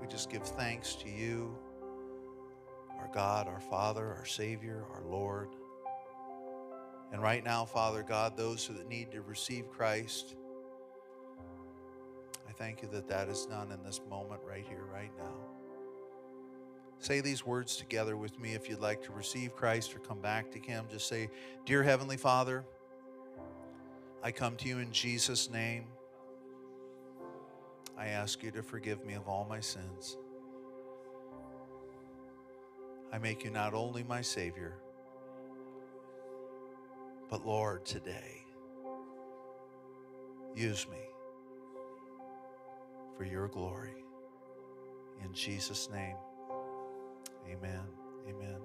We 0.00 0.06
just 0.06 0.30
give 0.30 0.42
thanks 0.42 0.94
to 0.96 1.08
you, 1.08 1.56
our 2.98 3.08
God, 3.12 3.48
our 3.48 3.60
Father, 3.60 4.14
our 4.14 4.26
Savior, 4.26 4.84
our 4.92 5.02
Lord. 5.02 5.48
And 7.10 7.22
right 7.22 7.42
now, 7.42 7.64
Father 7.64 8.02
God, 8.02 8.36
those 8.36 8.68
that 8.68 8.86
need 8.86 9.10
to 9.12 9.22
receive 9.22 9.70
Christ, 9.70 10.36
I 12.46 12.52
thank 12.52 12.82
you 12.82 12.88
that 12.88 13.08
that 13.08 13.28
is 13.28 13.46
done 13.46 13.72
in 13.72 13.82
this 13.82 14.00
moment 14.10 14.42
right 14.46 14.64
here, 14.68 14.84
right 14.92 15.10
now. 15.16 15.57
Say 17.00 17.20
these 17.20 17.46
words 17.46 17.76
together 17.76 18.16
with 18.16 18.38
me 18.40 18.54
if 18.54 18.68
you'd 18.68 18.80
like 18.80 19.02
to 19.04 19.12
receive 19.12 19.54
Christ 19.54 19.94
or 19.94 20.00
come 20.00 20.20
back 20.20 20.50
to 20.52 20.58
Him. 20.58 20.86
Just 20.90 21.08
say, 21.08 21.30
Dear 21.64 21.82
Heavenly 21.82 22.16
Father, 22.16 22.64
I 24.22 24.32
come 24.32 24.56
to 24.56 24.68
you 24.68 24.78
in 24.78 24.90
Jesus' 24.90 25.48
name. 25.48 25.84
I 27.96 28.08
ask 28.08 28.42
you 28.42 28.50
to 28.52 28.62
forgive 28.62 29.04
me 29.04 29.14
of 29.14 29.28
all 29.28 29.46
my 29.48 29.60
sins. 29.60 30.16
I 33.12 33.18
make 33.18 33.44
you 33.44 33.50
not 33.50 33.74
only 33.74 34.02
my 34.02 34.20
Savior, 34.20 34.74
but 37.30 37.46
Lord, 37.46 37.84
today, 37.84 38.44
use 40.54 40.86
me 40.88 40.98
for 43.16 43.24
your 43.24 43.48
glory. 43.48 44.04
In 45.24 45.32
Jesus' 45.32 45.88
name, 45.90 46.16
amen. 47.50 47.82
Amen. 48.28 48.56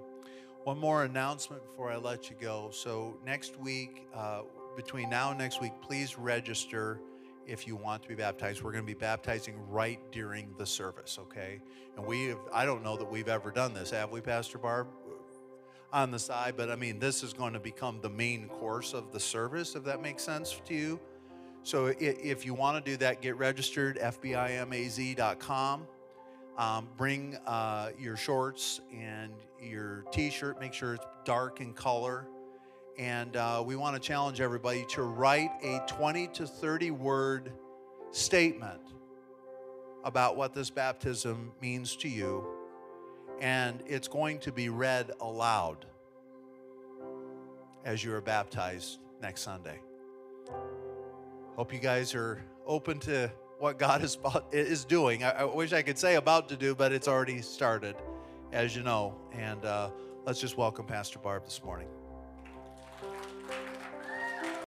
One 0.63 0.77
more 0.77 1.03
announcement 1.03 1.61
before 1.63 1.91
I 1.91 1.97
let 1.97 2.29
you 2.29 2.35
go. 2.39 2.69
So, 2.71 3.17
next 3.25 3.59
week, 3.59 4.07
uh, 4.15 4.41
between 4.75 5.09
now 5.09 5.29
and 5.29 5.39
next 5.39 5.61
week, 5.61 5.73
please 5.81 6.17
register 6.17 6.99
if 7.45 7.67
you 7.67 7.75
want 7.75 8.01
to 8.03 8.07
be 8.07 8.15
baptized. 8.15 8.63
We're 8.63 8.71
going 8.71 8.85
to 8.85 8.87
be 8.87 8.97
baptizing 8.97 9.55
right 9.67 9.99
during 10.11 10.53
the 10.57 10.65
service, 10.65 11.17
okay? 11.21 11.59
And 11.97 12.05
we 12.05 12.25
have, 12.27 12.39
I 12.53 12.65
don't 12.65 12.83
know 12.83 12.97
that 12.97 13.09
we've 13.09 13.27
ever 13.27 13.51
done 13.51 13.73
this, 13.73 13.91
have 13.91 14.11
we, 14.11 14.21
Pastor 14.21 14.57
Barb? 14.57 14.87
On 15.91 16.09
the 16.09 16.19
side, 16.19 16.55
but 16.57 16.71
I 16.71 16.75
mean, 16.75 16.97
this 16.97 17.23
is 17.23 17.33
going 17.33 17.53
to 17.53 17.59
become 17.59 17.99
the 18.01 18.09
main 18.09 18.47
course 18.47 18.93
of 18.93 19.11
the 19.11 19.19
service, 19.19 19.75
if 19.75 19.83
that 19.83 20.01
makes 20.01 20.23
sense 20.23 20.59
to 20.65 20.73
you. 20.73 20.99
So 21.61 21.93
if 21.99 22.45
you 22.45 22.53
want 22.53 22.83
to 22.83 22.91
do 22.91 22.97
that, 22.97 23.21
get 23.21 23.37
registered, 23.37 23.97
fbimaz.com. 23.99 25.87
Um, 26.57 26.87
bring 26.97 27.35
uh, 27.47 27.89
your 27.99 28.15
shorts 28.15 28.81
and 28.95 29.33
your 29.59 30.05
t 30.11 30.29
shirt, 30.29 30.59
make 30.59 30.73
sure 30.73 30.93
it's 30.93 31.05
dark 31.25 31.61
in 31.61 31.73
color. 31.73 32.27
And 32.97 33.35
uh, 33.35 33.63
we 33.65 33.75
want 33.75 33.95
to 33.95 33.99
challenge 33.99 34.39
everybody 34.39 34.85
to 34.89 35.01
write 35.01 35.49
a 35.63 35.83
20 35.87 36.27
to 36.27 36.45
30 36.45 36.91
word 36.91 37.51
statement 38.11 38.81
about 40.03 40.37
what 40.37 40.53
this 40.53 40.69
baptism 40.69 41.51
means 41.59 41.95
to 41.97 42.09
you. 42.09 42.45
And 43.41 43.81
it's 43.87 44.07
going 44.07 44.39
to 44.39 44.51
be 44.51 44.69
read 44.69 45.11
aloud 45.21 45.87
as 47.83 48.03
you 48.03 48.13
are 48.13 48.21
baptized 48.21 48.99
next 49.21 49.41
Sunday. 49.41 49.79
Hope 51.55 51.73
you 51.73 51.79
guys 51.79 52.13
are 52.13 52.43
open 52.65 52.99
to 52.99 53.31
what 53.59 53.79
God 53.79 54.03
is, 54.03 54.17
is 54.51 54.85
doing. 54.85 55.23
I, 55.23 55.31
I, 55.31 55.43
wish 55.43 55.73
I 55.73 55.81
could 55.81 55.97
say 55.97 56.15
about 56.15 56.49
to 56.49 56.57
do, 56.57 56.75
but 56.75 56.91
it's 56.91 57.07
already 57.07 57.41
started, 57.41 57.95
as 58.51 58.75
you 58.75 58.83
know. 58.83 59.15
And 59.31 59.63
uh, 59.65 59.89
let's 60.25 60.39
just 60.39 60.57
welcome 60.57 60.85
Pastor 60.85 61.19
Barb 61.19 61.45
this 61.45 61.63
morning. 61.63 61.87